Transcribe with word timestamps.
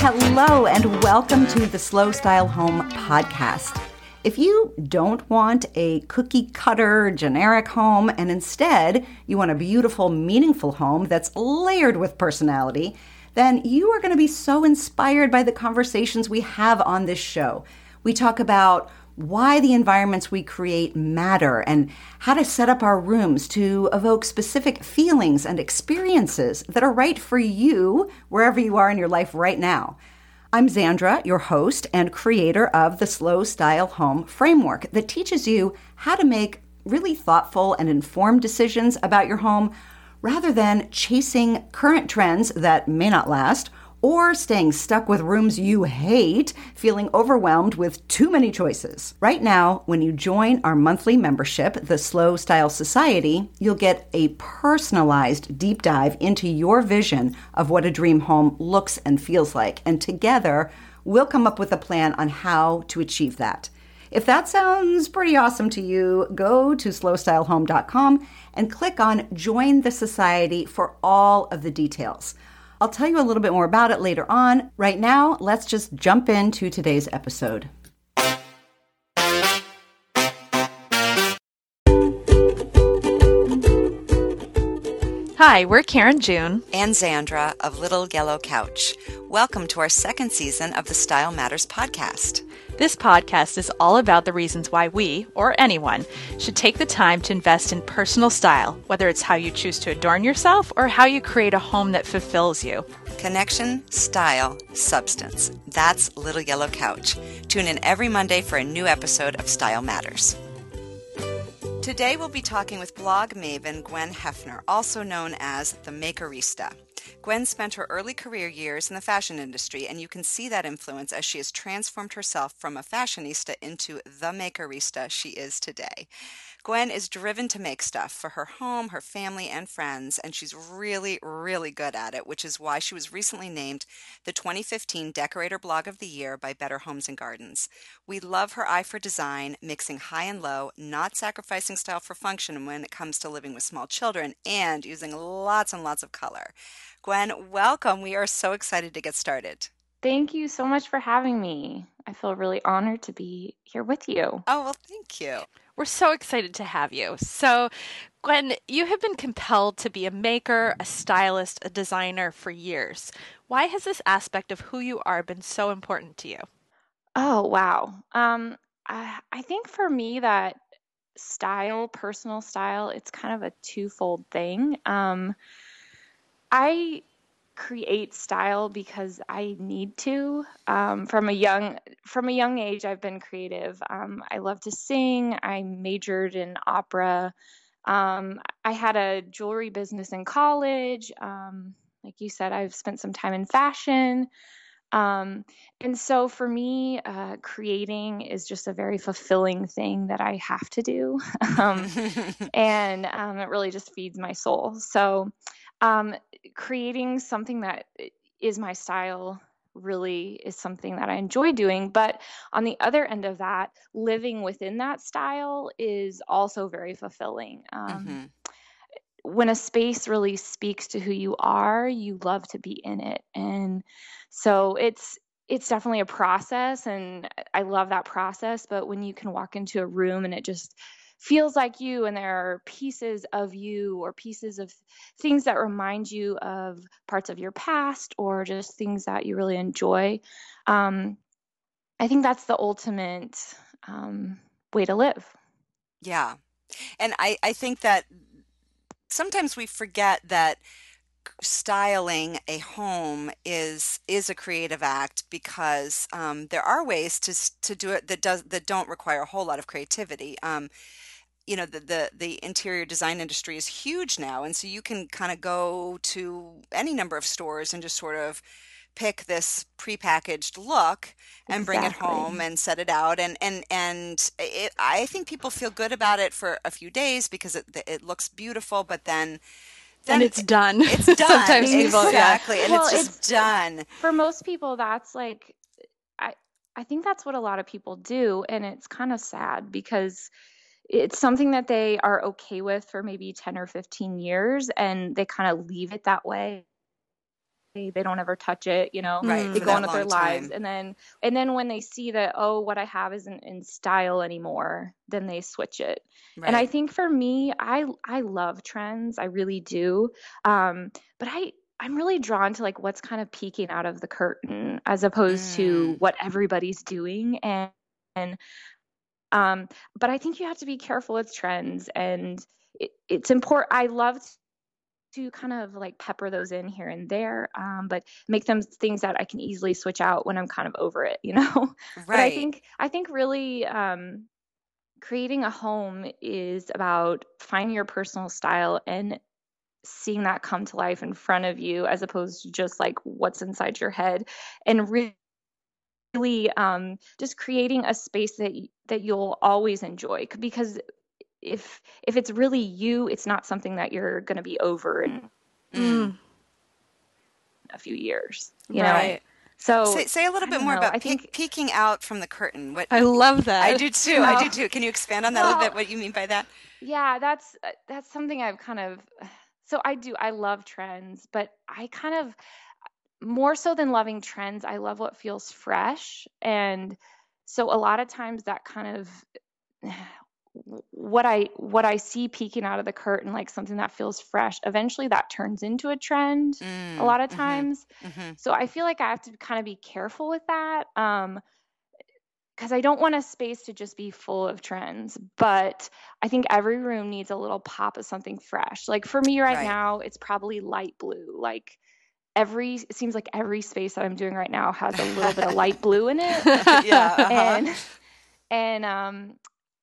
Hello, 0.00 0.66
and 0.66 1.02
welcome 1.02 1.46
to 1.48 1.66
the 1.66 1.78
Slow 1.78 2.12
Style 2.12 2.46
Home 2.46 2.88
podcast. 2.90 3.84
If 4.24 4.38
you 4.38 4.72
don't 4.88 5.28
want 5.28 5.66
a 5.74 6.00
cookie 6.02 6.50
cutter 6.52 7.10
generic 7.10 7.66
home 7.68 8.10
and 8.16 8.30
instead 8.30 9.04
you 9.26 9.36
want 9.38 9.50
a 9.50 9.56
beautiful, 9.56 10.08
meaningful 10.08 10.72
home 10.72 11.06
that's 11.06 11.34
layered 11.34 11.96
with 11.96 12.18
personality, 12.18 12.96
then 13.34 13.62
you 13.64 13.90
are 13.90 14.00
going 14.00 14.12
to 14.12 14.16
be 14.16 14.26
so 14.26 14.64
inspired 14.64 15.30
by 15.30 15.42
the 15.42 15.52
conversations 15.52 16.28
we 16.28 16.42
have 16.42 16.80
on 16.82 17.06
this 17.06 17.18
show. 17.18 17.64
We 18.02 18.12
talk 18.12 18.38
about 18.38 18.90
why 19.18 19.58
the 19.58 19.74
environments 19.74 20.30
we 20.30 20.44
create 20.44 20.94
matter 20.94 21.58
and 21.66 21.90
how 22.20 22.34
to 22.34 22.44
set 22.44 22.68
up 22.68 22.84
our 22.84 23.00
rooms 23.00 23.48
to 23.48 23.88
evoke 23.92 24.24
specific 24.24 24.84
feelings 24.84 25.44
and 25.44 25.58
experiences 25.58 26.62
that 26.68 26.84
are 26.84 26.92
right 26.92 27.18
for 27.18 27.36
you 27.36 28.08
wherever 28.28 28.60
you 28.60 28.76
are 28.76 28.88
in 28.88 28.96
your 28.96 29.08
life 29.08 29.34
right 29.34 29.58
now. 29.58 29.96
I'm 30.52 30.68
Zandra, 30.68 31.26
your 31.26 31.38
host 31.38 31.88
and 31.92 32.12
creator 32.12 32.68
of 32.68 33.00
the 33.00 33.08
Slow 33.08 33.42
Style 33.42 33.88
Home 33.88 34.22
Framework 34.22 34.88
that 34.92 35.08
teaches 35.08 35.48
you 35.48 35.74
how 35.96 36.14
to 36.14 36.24
make 36.24 36.62
really 36.84 37.16
thoughtful 37.16 37.74
and 37.74 37.88
informed 37.88 38.40
decisions 38.40 38.96
about 39.02 39.26
your 39.26 39.38
home 39.38 39.72
rather 40.22 40.52
than 40.52 40.88
chasing 40.92 41.64
current 41.72 42.08
trends 42.08 42.50
that 42.50 42.86
may 42.86 43.10
not 43.10 43.28
last 43.28 43.70
or 44.00 44.34
staying 44.34 44.72
stuck 44.72 45.08
with 45.08 45.20
rooms 45.20 45.58
you 45.58 45.84
hate, 45.84 46.52
feeling 46.74 47.10
overwhelmed 47.12 47.74
with 47.74 48.06
too 48.08 48.30
many 48.30 48.50
choices. 48.50 49.14
Right 49.20 49.42
now, 49.42 49.82
when 49.86 50.02
you 50.02 50.12
join 50.12 50.60
our 50.62 50.76
monthly 50.76 51.16
membership, 51.16 51.74
the 51.74 51.98
Slow 51.98 52.36
Style 52.36 52.70
Society, 52.70 53.50
you'll 53.58 53.74
get 53.74 54.08
a 54.12 54.28
personalized 54.38 55.58
deep 55.58 55.82
dive 55.82 56.16
into 56.20 56.48
your 56.48 56.82
vision 56.82 57.36
of 57.54 57.70
what 57.70 57.84
a 57.84 57.90
dream 57.90 58.20
home 58.20 58.56
looks 58.58 58.98
and 58.98 59.20
feels 59.20 59.54
like. 59.54 59.80
And 59.84 60.00
together, 60.00 60.70
we'll 61.04 61.26
come 61.26 61.46
up 61.46 61.58
with 61.58 61.72
a 61.72 61.76
plan 61.76 62.14
on 62.14 62.28
how 62.28 62.84
to 62.88 63.00
achieve 63.00 63.36
that. 63.38 63.70
If 64.10 64.24
that 64.24 64.48
sounds 64.48 65.08
pretty 65.08 65.36
awesome 65.36 65.68
to 65.70 65.82
you, 65.82 66.28
go 66.34 66.74
to 66.74 66.88
slowstylehome.com 66.88 68.26
and 68.54 68.72
click 68.72 69.00
on 69.00 69.28
Join 69.34 69.82
the 69.82 69.90
Society 69.90 70.64
for 70.64 70.94
all 71.02 71.46
of 71.46 71.62
the 71.62 71.70
details. 71.70 72.34
I'll 72.80 72.88
tell 72.88 73.08
you 73.08 73.20
a 73.20 73.22
little 73.22 73.42
bit 73.42 73.52
more 73.52 73.64
about 73.64 73.90
it 73.90 74.00
later 74.00 74.24
on. 74.30 74.70
Right 74.76 74.98
now, 74.98 75.36
let's 75.40 75.66
just 75.66 75.94
jump 75.94 76.28
into 76.28 76.70
today's 76.70 77.08
episode. 77.12 77.68
Hi, 85.38 85.64
we're 85.64 85.82
Karen 85.82 86.20
June 86.20 86.62
and 86.72 86.92
Zandra 86.92 87.54
of 87.60 87.78
Little 87.78 88.08
Yellow 88.12 88.38
Couch. 88.38 88.94
Welcome 89.28 89.66
to 89.68 89.80
our 89.80 89.88
second 89.88 90.30
season 90.32 90.72
of 90.74 90.86
the 90.86 90.94
Style 90.94 91.32
Matters 91.32 91.66
podcast. 91.66 92.47
This 92.78 92.94
podcast 92.94 93.58
is 93.58 93.72
all 93.80 93.96
about 93.96 94.24
the 94.24 94.32
reasons 94.32 94.70
why 94.70 94.86
we, 94.86 95.26
or 95.34 95.52
anyone, 95.58 96.06
should 96.38 96.54
take 96.54 96.78
the 96.78 96.86
time 96.86 97.20
to 97.22 97.32
invest 97.32 97.72
in 97.72 97.82
personal 97.82 98.30
style, 98.30 98.78
whether 98.86 99.08
it's 99.08 99.20
how 99.20 99.34
you 99.34 99.50
choose 99.50 99.80
to 99.80 99.90
adorn 99.90 100.22
yourself 100.22 100.72
or 100.76 100.86
how 100.86 101.04
you 101.04 101.20
create 101.20 101.54
a 101.54 101.58
home 101.58 101.90
that 101.90 102.06
fulfills 102.06 102.62
you. 102.62 102.86
Connection, 103.18 103.82
style, 103.90 104.56
substance. 104.74 105.50
That's 105.66 106.16
Little 106.16 106.40
Yellow 106.40 106.68
Couch. 106.68 107.16
Tune 107.48 107.66
in 107.66 107.84
every 107.84 108.08
Monday 108.08 108.42
for 108.42 108.58
a 108.58 108.64
new 108.64 108.86
episode 108.86 109.34
of 109.40 109.48
Style 109.48 109.82
Matters. 109.82 110.36
Today 111.82 112.16
we'll 112.16 112.28
be 112.28 112.42
talking 112.42 112.78
with 112.78 112.94
blog 112.94 113.30
maven 113.30 113.82
Gwen 113.82 114.10
Hefner, 114.10 114.60
also 114.68 115.02
known 115.02 115.34
as 115.40 115.72
the 115.82 115.90
Makerista. 115.90 116.72
Gwen 117.22 117.46
spent 117.46 117.74
her 117.74 117.86
early 117.90 118.14
career 118.14 118.48
years 118.48 118.90
in 118.90 118.94
the 118.94 119.00
fashion 119.00 119.38
industry, 119.38 119.86
and 119.86 120.00
you 120.00 120.08
can 120.08 120.24
see 120.24 120.48
that 120.48 120.66
influence 120.66 121.12
as 121.12 121.24
she 121.24 121.38
has 121.38 121.52
transformed 121.52 122.14
herself 122.14 122.54
from 122.56 122.76
a 122.76 122.82
fashionista 122.82 123.54
into 123.60 124.00
the 124.04 124.32
makerista 124.32 125.10
she 125.10 125.30
is 125.30 125.60
today. 125.60 126.08
Gwen 126.64 126.90
is 126.90 127.08
driven 127.08 127.48
to 127.48 127.60
make 127.60 127.82
stuff 127.82 128.12
for 128.12 128.30
her 128.30 128.44
home, 128.44 128.90
her 128.90 129.00
family, 129.00 129.48
and 129.48 129.68
friends, 129.68 130.18
and 130.18 130.34
she's 130.34 130.54
really, 130.54 131.18
really 131.22 131.70
good 131.70 131.94
at 131.94 132.14
it, 132.14 132.26
which 132.26 132.44
is 132.44 132.60
why 132.60 132.78
she 132.78 132.94
was 132.94 133.12
recently 133.12 133.48
named 133.48 133.86
the 134.24 134.32
2015 134.32 135.12
Decorator 135.12 135.58
Blog 135.58 135.86
of 135.86 135.98
the 135.98 136.06
Year 136.06 136.36
by 136.36 136.52
Better 136.52 136.80
Homes 136.80 137.08
and 137.08 137.16
Gardens. 137.16 137.68
We 138.06 138.20
love 138.20 138.52
her 138.52 138.68
eye 138.68 138.82
for 138.82 138.98
design, 138.98 139.56
mixing 139.62 139.98
high 139.98 140.24
and 140.24 140.42
low, 140.42 140.70
not 140.76 141.16
sacrificing 141.16 141.76
style 141.76 142.00
for 142.00 142.14
function 142.14 142.66
when 142.66 142.84
it 142.84 142.90
comes 142.90 143.18
to 143.20 143.28
living 143.28 143.54
with 143.54 143.62
small 143.62 143.86
children, 143.86 144.34
and 144.44 144.84
using 144.84 145.16
lots 145.16 145.72
and 145.72 145.82
lots 145.84 146.02
of 146.02 146.12
color. 146.12 146.52
Gwen, 147.02 147.50
welcome. 147.50 148.02
We 148.02 148.14
are 148.14 148.26
so 148.26 148.52
excited 148.52 148.92
to 148.94 149.00
get 149.00 149.14
started. 149.14 149.68
Thank 150.02 150.34
you 150.34 150.48
so 150.48 150.66
much 150.66 150.88
for 150.88 150.98
having 150.98 151.40
me. 151.40 151.86
I 152.06 152.12
feel 152.12 152.34
really 152.34 152.62
honored 152.64 153.02
to 153.02 153.12
be 153.12 153.56
here 153.64 153.82
with 153.82 154.08
you. 154.08 154.44
Oh, 154.46 154.64
well, 154.64 154.76
thank 154.86 155.20
you. 155.20 155.40
We're 155.78 155.84
so 155.84 156.10
excited 156.10 156.54
to 156.54 156.64
have 156.64 156.92
you. 156.92 157.14
So, 157.18 157.68
Gwen, 158.22 158.54
you 158.66 158.86
have 158.86 159.00
been 159.00 159.14
compelled 159.14 159.76
to 159.78 159.90
be 159.90 160.06
a 160.06 160.10
maker, 160.10 160.74
a 160.80 160.84
stylist, 160.84 161.60
a 161.62 161.70
designer 161.70 162.32
for 162.32 162.50
years. 162.50 163.12
Why 163.46 163.66
has 163.66 163.84
this 163.84 164.02
aspect 164.04 164.50
of 164.50 164.60
who 164.60 164.80
you 164.80 165.00
are 165.06 165.22
been 165.22 165.40
so 165.40 165.70
important 165.70 166.16
to 166.18 166.28
you? 166.28 166.40
Oh, 167.14 167.46
wow. 167.46 167.94
Um, 168.12 168.56
I, 168.88 169.20
I 169.30 169.42
think 169.42 169.68
for 169.68 169.88
me 169.88 170.18
that 170.18 170.56
style, 171.16 171.86
personal 171.86 172.40
style, 172.40 172.90
it's 172.90 173.12
kind 173.12 173.36
of 173.36 173.44
a 173.44 173.52
twofold 173.62 174.26
thing. 174.32 174.78
Um, 174.84 175.36
I 176.50 177.02
create 177.58 178.14
style 178.14 178.68
because 178.68 179.20
I 179.28 179.56
need 179.58 179.96
to. 179.98 180.44
Um, 180.68 181.06
from 181.06 181.28
a 181.28 181.32
young 181.32 181.78
from 182.06 182.28
a 182.28 182.32
young 182.32 182.58
age, 182.58 182.84
I've 182.84 183.00
been 183.00 183.18
creative. 183.18 183.82
Um, 183.90 184.22
I 184.30 184.38
love 184.38 184.60
to 184.60 184.70
sing. 184.70 185.36
I 185.42 185.62
majored 185.62 186.36
in 186.36 186.56
opera. 186.66 187.34
Um, 187.84 188.40
I 188.64 188.72
had 188.72 188.96
a 188.96 189.22
jewelry 189.22 189.70
business 189.70 190.12
in 190.12 190.24
college. 190.24 191.10
Um, 191.20 191.74
like 192.04 192.20
you 192.20 192.30
said, 192.30 192.52
I've 192.52 192.74
spent 192.74 193.00
some 193.00 193.12
time 193.12 193.34
in 193.34 193.44
fashion. 193.44 194.28
Um, 194.92 195.44
and 195.80 195.98
so 195.98 196.28
for 196.28 196.48
me, 196.48 197.00
uh, 197.04 197.36
creating 197.42 198.22
is 198.22 198.46
just 198.46 198.68
a 198.68 198.72
very 198.72 198.98
fulfilling 198.98 199.66
thing 199.66 200.06
that 200.06 200.20
I 200.20 200.36
have 200.36 200.70
to 200.70 200.82
do. 200.82 201.18
Um, 201.58 201.88
and 202.54 203.04
it 203.04 203.48
really 203.48 203.72
just 203.72 203.92
feeds 203.92 204.16
my 204.16 204.32
soul. 204.32 204.76
So 204.78 205.32
um, 205.80 206.14
creating 206.54 207.18
something 207.20 207.62
that 207.62 207.86
is 208.40 208.58
my 208.58 208.72
style 208.72 209.40
really 209.74 210.40
is 210.44 210.56
something 210.56 210.96
that 210.96 211.08
I 211.08 211.16
enjoy 211.16 211.52
doing. 211.52 211.90
But 211.90 212.20
on 212.52 212.64
the 212.64 212.76
other 212.80 213.04
end 213.04 213.24
of 213.24 213.38
that, 213.38 213.70
living 213.94 214.42
within 214.42 214.78
that 214.78 215.00
style 215.00 215.70
is 215.78 216.22
also 216.26 216.68
very 216.68 216.94
fulfilling. 216.94 217.62
Um, 217.72 217.88
mm-hmm. 217.88 218.24
When 219.22 219.48
a 219.48 219.54
space 219.54 220.08
really 220.08 220.36
speaks 220.36 220.88
to 220.88 221.00
who 221.00 221.12
you 221.12 221.36
are, 221.38 221.88
you 221.88 222.18
love 222.22 222.46
to 222.48 222.58
be 222.58 222.72
in 222.72 223.00
it. 223.00 223.22
And 223.34 223.82
so 224.30 224.76
it's 224.76 225.18
it's 225.48 225.68
definitely 225.68 226.00
a 226.00 226.06
process 226.06 226.86
and 226.86 227.26
I 227.54 227.62
love 227.62 227.88
that 227.88 228.04
process, 228.04 228.66
but 228.68 228.86
when 228.86 229.02
you 229.02 229.14
can 229.14 229.32
walk 229.32 229.56
into 229.56 229.80
a 229.80 229.86
room 229.86 230.26
and 230.26 230.34
it 230.34 230.44
just 230.44 230.74
feels 231.18 231.56
like 231.56 231.80
you 231.80 232.06
and 232.06 232.16
there 232.16 232.36
are 232.36 232.62
pieces 232.64 233.26
of 233.32 233.54
you 233.54 233.98
or 233.98 234.12
pieces 234.12 234.58
of 234.58 234.72
things 235.20 235.44
that 235.44 235.58
remind 235.58 236.10
you 236.10 236.36
of 236.38 236.82
parts 237.06 237.28
of 237.28 237.38
your 237.38 237.52
past 237.52 238.14
or 238.18 238.44
just 238.44 238.76
things 238.76 239.04
that 239.04 239.26
you 239.26 239.36
really 239.36 239.56
enjoy. 239.56 240.20
Um, 240.66 241.16
i 242.00 242.06
think 242.06 242.22
that's 242.22 242.44
the 242.44 242.56
ultimate 242.58 243.36
um, 243.88 244.38
way 244.72 244.84
to 244.84 244.94
live. 244.94 245.26
Yeah. 246.00 246.34
And 246.98 247.14
I, 247.18 247.38
I 247.42 247.52
think 247.52 247.80
that 247.80 248.04
sometimes 249.08 249.56
we 249.56 249.66
forget 249.66 250.20
that 250.24 250.58
styling 251.42 252.38
a 252.48 252.58
home 252.58 253.30
is 253.44 254.00
is 254.08 254.30
a 254.30 254.34
creative 254.34 254.82
act 254.82 255.24
because 255.30 256.08
um, 256.12 256.46
there 256.46 256.62
are 256.62 256.84
ways 256.84 257.20
to 257.20 257.34
to 257.60 257.74
do 257.74 257.90
it 257.90 258.08
that 258.08 258.20
does 258.20 258.42
that 258.44 258.66
don't 258.66 258.88
require 258.88 259.22
a 259.22 259.26
whole 259.26 259.44
lot 259.44 259.58
of 259.58 259.66
creativity. 259.66 260.36
Um, 260.42 260.70
you 261.48 261.56
know 261.56 261.64
the, 261.64 261.80
the 261.80 262.10
the 262.16 262.38
interior 262.42 262.84
design 262.84 263.20
industry 263.20 263.56
is 263.56 263.66
huge 263.66 264.18
now 264.18 264.44
and 264.44 264.54
so 264.54 264.66
you 264.66 264.82
can 264.82 265.08
kind 265.08 265.32
of 265.32 265.40
go 265.40 265.98
to 266.02 266.52
any 266.72 266.92
number 266.92 267.16
of 267.16 267.24
stores 267.24 267.72
and 267.72 267.82
just 267.82 267.96
sort 267.96 268.16
of 268.16 268.42
pick 268.94 269.24
this 269.24 269.64
prepackaged 269.78 270.58
look 270.58 271.14
and 271.48 271.64
bring 271.64 271.84
it 271.84 271.92
home 271.92 272.40
and 272.40 272.58
set 272.58 272.78
it 272.78 272.90
out 272.90 273.18
and 273.18 273.38
and 273.40 273.64
and 273.70 274.30
it, 274.38 274.72
I 274.78 275.06
think 275.06 275.26
people 275.26 275.50
feel 275.50 275.70
good 275.70 275.92
about 275.92 276.18
it 276.18 276.34
for 276.34 276.58
a 276.64 276.70
few 276.70 276.90
days 276.90 277.28
because 277.28 277.56
it 277.56 277.64
it 277.86 278.02
looks 278.02 278.28
beautiful 278.28 278.84
but 278.84 279.04
then 279.04 279.40
then 280.04 280.16
and 280.16 280.22
it's 280.22 280.42
done. 280.42 280.80
It's 280.80 281.06
done. 281.14 281.16
Sometimes 281.16 281.70
people, 281.70 282.02
exactly, 282.02 282.56
yeah. 282.56 282.64
and 282.64 282.72
well, 282.72 282.82
it's 282.82 282.92
just 282.92 283.18
it's, 283.18 283.28
done. 283.28 283.84
For 284.00 284.12
most 284.12 284.44
people, 284.44 284.76
that's 284.76 285.14
like, 285.14 285.54
I 286.18 286.32
I 286.76 286.84
think 286.84 287.04
that's 287.04 287.26
what 287.26 287.34
a 287.34 287.40
lot 287.40 287.58
of 287.58 287.66
people 287.66 287.96
do, 287.96 288.44
and 288.48 288.64
it's 288.64 288.86
kind 288.86 289.12
of 289.12 289.20
sad 289.20 289.70
because 289.70 290.30
it's 290.88 291.18
something 291.18 291.50
that 291.50 291.66
they 291.66 291.98
are 291.98 292.24
okay 292.24 292.62
with 292.62 292.84
for 292.90 293.02
maybe 293.02 293.32
10 293.32 293.58
or 293.58 293.66
15 293.66 294.18
years 294.18 294.70
and 294.76 295.14
they 295.14 295.24
kind 295.24 295.50
of 295.50 295.66
leave 295.66 295.92
it 295.92 296.04
that 296.04 296.24
way 296.24 296.64
they 297.74 298.02
don't 298.02 298.18
ever 298.18 298.34
touch 298.34 298.66
it 298.66 298.90
you 298.92 299.02
know 299.02 299.20
right, 299.22 299.52
they 299.52 299.60
go 299.60 299.70
on 299.70 299.82
with 299.82 299.92
their 299.92 300.04
time. 300.04 300.10
lives 300.10 300.50
and 300.50 300.64
then 300.64 300.96
and 301.22 301.36
then 301.36 301.54
when 301.54 301.68
they 301.68 301.80
see 301.80 302.10
that 302.10 302.34
oh 302.36 302.60
what 302.60 302.78
i 302.78 302.84
have 302.84 303.12
isn't 303.12 303.44
in 303.44 303.62
style 303.62 304.20
anymore 304.20 304.92
then 305.08 305.26
they 305.26 305.40
switch 305.40 305.80
it 305.80 306.00
right. 306.36 306.48
and 306.48 306.56
i 306.56 306.66
think 306.66 306.90
for 306.90 307.08
me 307.08 307.52
i 307.58 307.84
i 308.04 308.20
love 308.22 308.62
trends 308.62 309.18
i 309.18 309.24
really 309.24 309.60
do 309.60 310.08
um 310.44 310.90
but 311.20 311.28
i 311.30 311.52
i'm 311.78 311.94
really 311.94 312.18
drawn 312.18 312.52
to 312.52 312.62
like 312.62 312.82
what's 312.82 313.00
kind 313.00 313.22
of 313.22 313.30
peeking 313.30 313.68
out 313.68 313.86
of 313.86 314.00
the 314.00 314.08
curtain 314.08 314.80
as 314.84 315.04
opposed 315.04 315.52
mm. 315.52 315.56
to 315.56 315.96
what 315.98 316.16
everybody's 316.20 316.82
doing 316.82 317.38
and 317.44 317.70
and 318.16 318.36
um 319.32 319.68
but 319.98 320.10
i 320.10 320.18
think 320.18 320.40
you 320.40 320.46
have 320.46 320.58
to 320.58 320.66
be 320.66 320.76
careful 320.76 321.14
with 321.14 321.34
trends 321.34 321.88
and 321.94 322.44
it, 322.80 322.90
it's 323.08 323.30
important 323.30 323.68
i 323.72 323.86
love 323.86 324.18
to 325.14 325.30
kind 325.30 325.52
of 325.52 325.74
like 325.74 325.98
pepper 325.98 326.30
those 326.30 326.52
in 326.52 326.68
here 326.68 326.88
and 326.88 327.08
there, 327.08 327.48
um, 327.56 327.86
but 327.88 328.04
make 328.28 328.44
them 328.44 328.62
things 328.62 329.02
that 329.02 329.16
I 329.18 329.24
can 329.24 329.40
easily 329.40 329.74
switch 329.74 330.00
out 330.00 330.26
when 330.26 330.36
I'm 330.36 330.48
kind 330.48 330.68
of 330.68 330.76
over 330.78 331.04
it, 331.04 331.18
you 331.22 331.32
know. 331.34 331.74
Right. 331.96 332.06
but 332.06 332.20
I 332.20 332.30
think 332.30 332.62
I 332.78 332.88
think 332.88 333.08
really 333.10 333.66
um, 333.66 334.26
creating 335.00 335.44
a 335.44 335.50
home 335.50 336.06
is 336.20 336.70
about 336.74 337.24
finding 337.40 337.74
your 337.74 337.84
personal 337.84 338.28
style 338.28 338.80
and 338.86 339.18
seeing 339.84 340.24
that 340.24 340.42
come 340.42 340.64
to 340.66 340.76
life 340.76 341.02
in 341.02 341.14
front 341.14 341.44
of 341.44 341.58
you, 341.58 341.86
as 341.86 342.02
opposed 342.02 342.42
to 342.42 342.50
just 342.50 342.78
like 342.78 342.96
what's 343.04 343.42
inside 343.42 343.80
your 343.80 343.90
head, 343.90 344.28
and 344.66 344.90
really 344.90 345.16
really 346.18 346.50
um, 346.52 346.98
just 347.18 347.36
creating 347.36 347.84
a 347.84 347.94
space 347.94 348.36
that 348.36 348.52
that 348.88 349.02
you'll 349.02 349.38
always 349.42 349.82
enjoy 349.82 350.26
because 350.38 350.78
if 351.42 351.80
if 352.02 352.16
it's 352.16 352.30
really 352.30 352.60
you, 352.60 353.08
it's 353.08 353.26
not 353.26 353.46
something 353.46 353.76
that 353.76 353.92
you're 353.92 354.20
going 354.22 354.36
to 354.36 354.42
be 354.42 354.58
over 354.60 355.02
in 355.02 355.30
mm. 355.72 356.16
a 357.72 357.78
few 357.78 357.94
years. 357.94 358.52
You 358.68 358.82
right. 358.82 359.14
know. 359.14 359.18
So 359.60 359.84
say, 359.86 360.06
say 360.06 360.26
a 360.26 360.30
little 360.30 360.48
bit 360.48 360.60
more 360.60 360.74
know, 360.74 360.78
about 360.78 360.94
I 360.94 361.00
think, 361.00 361.32
peeking 361.32 361.72
out 361.72 362.02
from 362.02 362.20
the 362.20 362.28
curtain. 362.28 362.74
What 362.74 362.86
I 362.90 363.00
love 363.00 363.44
that. 363.46 363.64
I 363.64 363.76
do 363.76 363.90
too. 363.90 364.22
I 364.22 364.42
do 364.42 364.48
too. 364.62 364.68
Can 364.68 364.82
you 364.82 364.88
expand 364.88 365.26
on 365.26 365.34
that 365.34 365.42
well, 365.42 365.50
a 365.50 365.58
little 365.58 365.70
bit? 365.70 365.74
What 365.74 365.90
you 365.90 365.98
mean 365.98 366.12
by 366.12 366.26
that? 366.26 366.46
Yeah, 366.80 367.18
that's 367.18 367.56
uh, 367.64 367.70
that's 367.88 368.10
something 368.12 368.40
I've 368.40 368.58
kind 368.58 368.78
of. 368.78 369.00
So 369.64 369.80
I 369.84 369.96
do. 369.96 370.14
I 370.18 370.30
love 370.30 370.64
trends, 370.64 371.26
but 371.30 371.52
I 371.68 371.88
kind 371.88 372.14
of 372.14 372.34
more 373.22 373.54
so 373.54 373.74
than 373.74 373.90
loving 373.90 374.20
trends. 374.20 374.64
I 374.64 374.76
love 374.78 374.98
what 374.98 375.16
feels 375.16 375.50
fresh, 375.50 376.28
and 376.40 376.96
so 377.44 377.72
a 377.72 377.76
lot 377.76 378.00
of 378.00 378.08
times 378.08 378.44
that 378.44 378.64
kind 378.64 378.96
of 378.96 379.08
what 380.90 381.24
I 381.24 381.48
what 381.56 381.84
I 381.84 381.96
see 381.96 382.28
peeking 382.28 382.64
out 382.64 382.78
of 382.78 382.84
the 382.84 382.92
curtain 382.92 383.32
like 383.32 383.48
something 383.48 383.76
that 383.76 383.92
feels 383.92 384.20
fresh 384.20 384.58
eventually 384.64 385.08
that 385.08 385.30
turns 385.30 385.62
into 385.62 385.88
a 385.88 385.96
trend 385.96 386.54
mm, 386.54 386.98
a 386.98 387.04
lot 387.04 387.20
of 387.20 387.30
mm-hmm, 387.30 387.38
times 387.38 387.86
mm-hmm. 388.02 388.32
so 388.36 388.52
I 388.52 388.66
feel 388.66 388.84
like 388.84 389.00
I 389.00 389.10
have 389.10 389.22
to 389.22 389.36
kind 389.36 389.60
of 389.60 389.64
be 389.64 389.76
careful 389.76 390.28
with 390.28 390.42
that 390.48 390.84
um 390.96 391.40
because 392.56 392.72
I 392.72 392.80
don't 392.80 393.00
want 393.00 393.14
a 393.14 393.22
space 393.22 393.62
to 393.62 393.72
just 393.72 393.96
be 393.96 394.10
full 394.10 394.48
of 394.48 394.60
trends, 394.60 395.16
but 395.36 395.88
I 396.20 396.26
think 396.26 396.46
every 396.50 396.76
room 396.78 397.08
needs 397.08 397.30
a 397.30 397.36
little 397.36 397.60
pop 397.60 397.96
of 397.98 398.04
something 398.04 398.40
fresh. 398.40 398.88
Like 398.88 399.06
for 399.06 399.20
me 399.20 399.40
right, 399.40 399.54
right. 399.54 399.64
now, 399.64 400.00
it's 400.00 400.16
probably 400.16 400.58
light 400.58 400.94
blue. 400.98 401.38
Like 401.38 401.78
every 402.36 402.74
it 402.74 402.96
seems 402.96 403.14
like 403.14 403.28
every 403.32 403.62
space 403.62 403.94
that 403.94 404.04
I'm 404.04 404.14
doing 404.14 404.34
right 404.34 404.50
now 404.50 404.72
has 404.72 404.98
a 404.98 405.04
little 405.14 405.32
bit 405.32 405.44
of 405.44 405.54
light 405.54 405.80
blue 405.80 406.08
in 406.08 406.20
it. 406.20 406.44
yeah. 406.84 407.14
Uh-huh. 407.18 407.32
And 407.32 407.76
and 408.50 408.84
um 408.84 409.34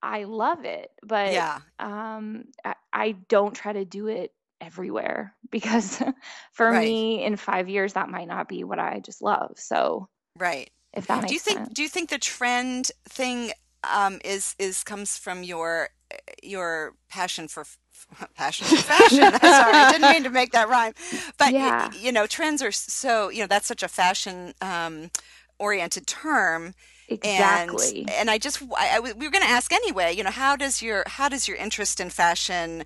I 0.06 0.26
love 0.26 0.66
it, 0.66 0.92
but 1.02 1.34
yeah. 1.34 1.62
um, 1.80 2.46
I, 2.64 2.76
I 2.94 3.12
don't 3.28 3.56
try 3.56 3.74
to 3.74 3.86
do 3.86 4.06
it 4.06 4.32
everywhere 4.62 5.34
because 5.52 6.02
for 6.52 6.70
right. 6.70 6.88
me 6.88 7.24
in 7.24 7.38
five 7.38 7.68
years 7.70 7.94
that 7.94 8.08
might 8.08 8.28
not 8.28 8.48
be 8.48 8.64
what 8.64 8.78
I 8.78 9.00
just 9.00 9.24
love. 9.24 9.54
So 9.56 10.08
right, 10.38 10.70
if 10.94 11.08
that 11.08 11.24
makes 11.24 11.30
do 11.30 11.34
you 11.34 11.40
think 11.40 11.58
sense. 11.58 11.70
do 11.74 11.82
you 11.82 11.90
think 11.90 12.10
the 12.10 12.20
trend 12.20 12.92
thing 13.10 13.52
um, 13.84 14.20
is 14.24 14.56
is 14.60 14.84
comes 14.84 15.18
from 15.18 15.44
your 15.44 15.90
your 16.44 16.94
passion 17.10 17.48
for 17.48 17.66
passion 18.36 18.68
for 18.68 18.78
fashion. 18.78 19.18
Sorry, 19.42 19.74
I 19.74 19.92
didn't 19.92 20.12
mean 20.12 20.24
to 20.24 20.30
make 20.30 20.52
that 20.52 20.70
rhyme, 20.70 20.94
but 21.38 21.54
yeah. 21.54 21.92
you 21.94 22.12
know, 22.12 22.28
trends 22.28 22.62
are 22.62 22.72
so 22.72 23.30
you 23.30 23.42
know 23.42 23.48
that's 23.48 23.68
such 23.68 23.84
a 23.84 23.88
fashion 23.88 24.54
um, 24.62 25.12
oriented 25.60 26.08
term 26.08 26.74
Exactly. 27.08 28.02
And, 28.02 28.12
and 28.12 28.30
I 28.32 28.38
just 28.38 28.62
I, 28.76 28.98
I, 28.98 29.00
we 29.00 29.26
were 29.26 29.32
going 29.32 29.44
to 29.44 29.50
ask 29.50 29.72
anyway. 29.72 30.14
You 30.14 30.24
know, 30.24 30.32
how 30.32 30.56
does 30.56 30.82
your 30.82 31.04
how 31.08 31.30
does 31.30 31.48
your 31.48 31.58
interest 31.58 32.00
in 32.00 32.10
fashion 32.10 32.84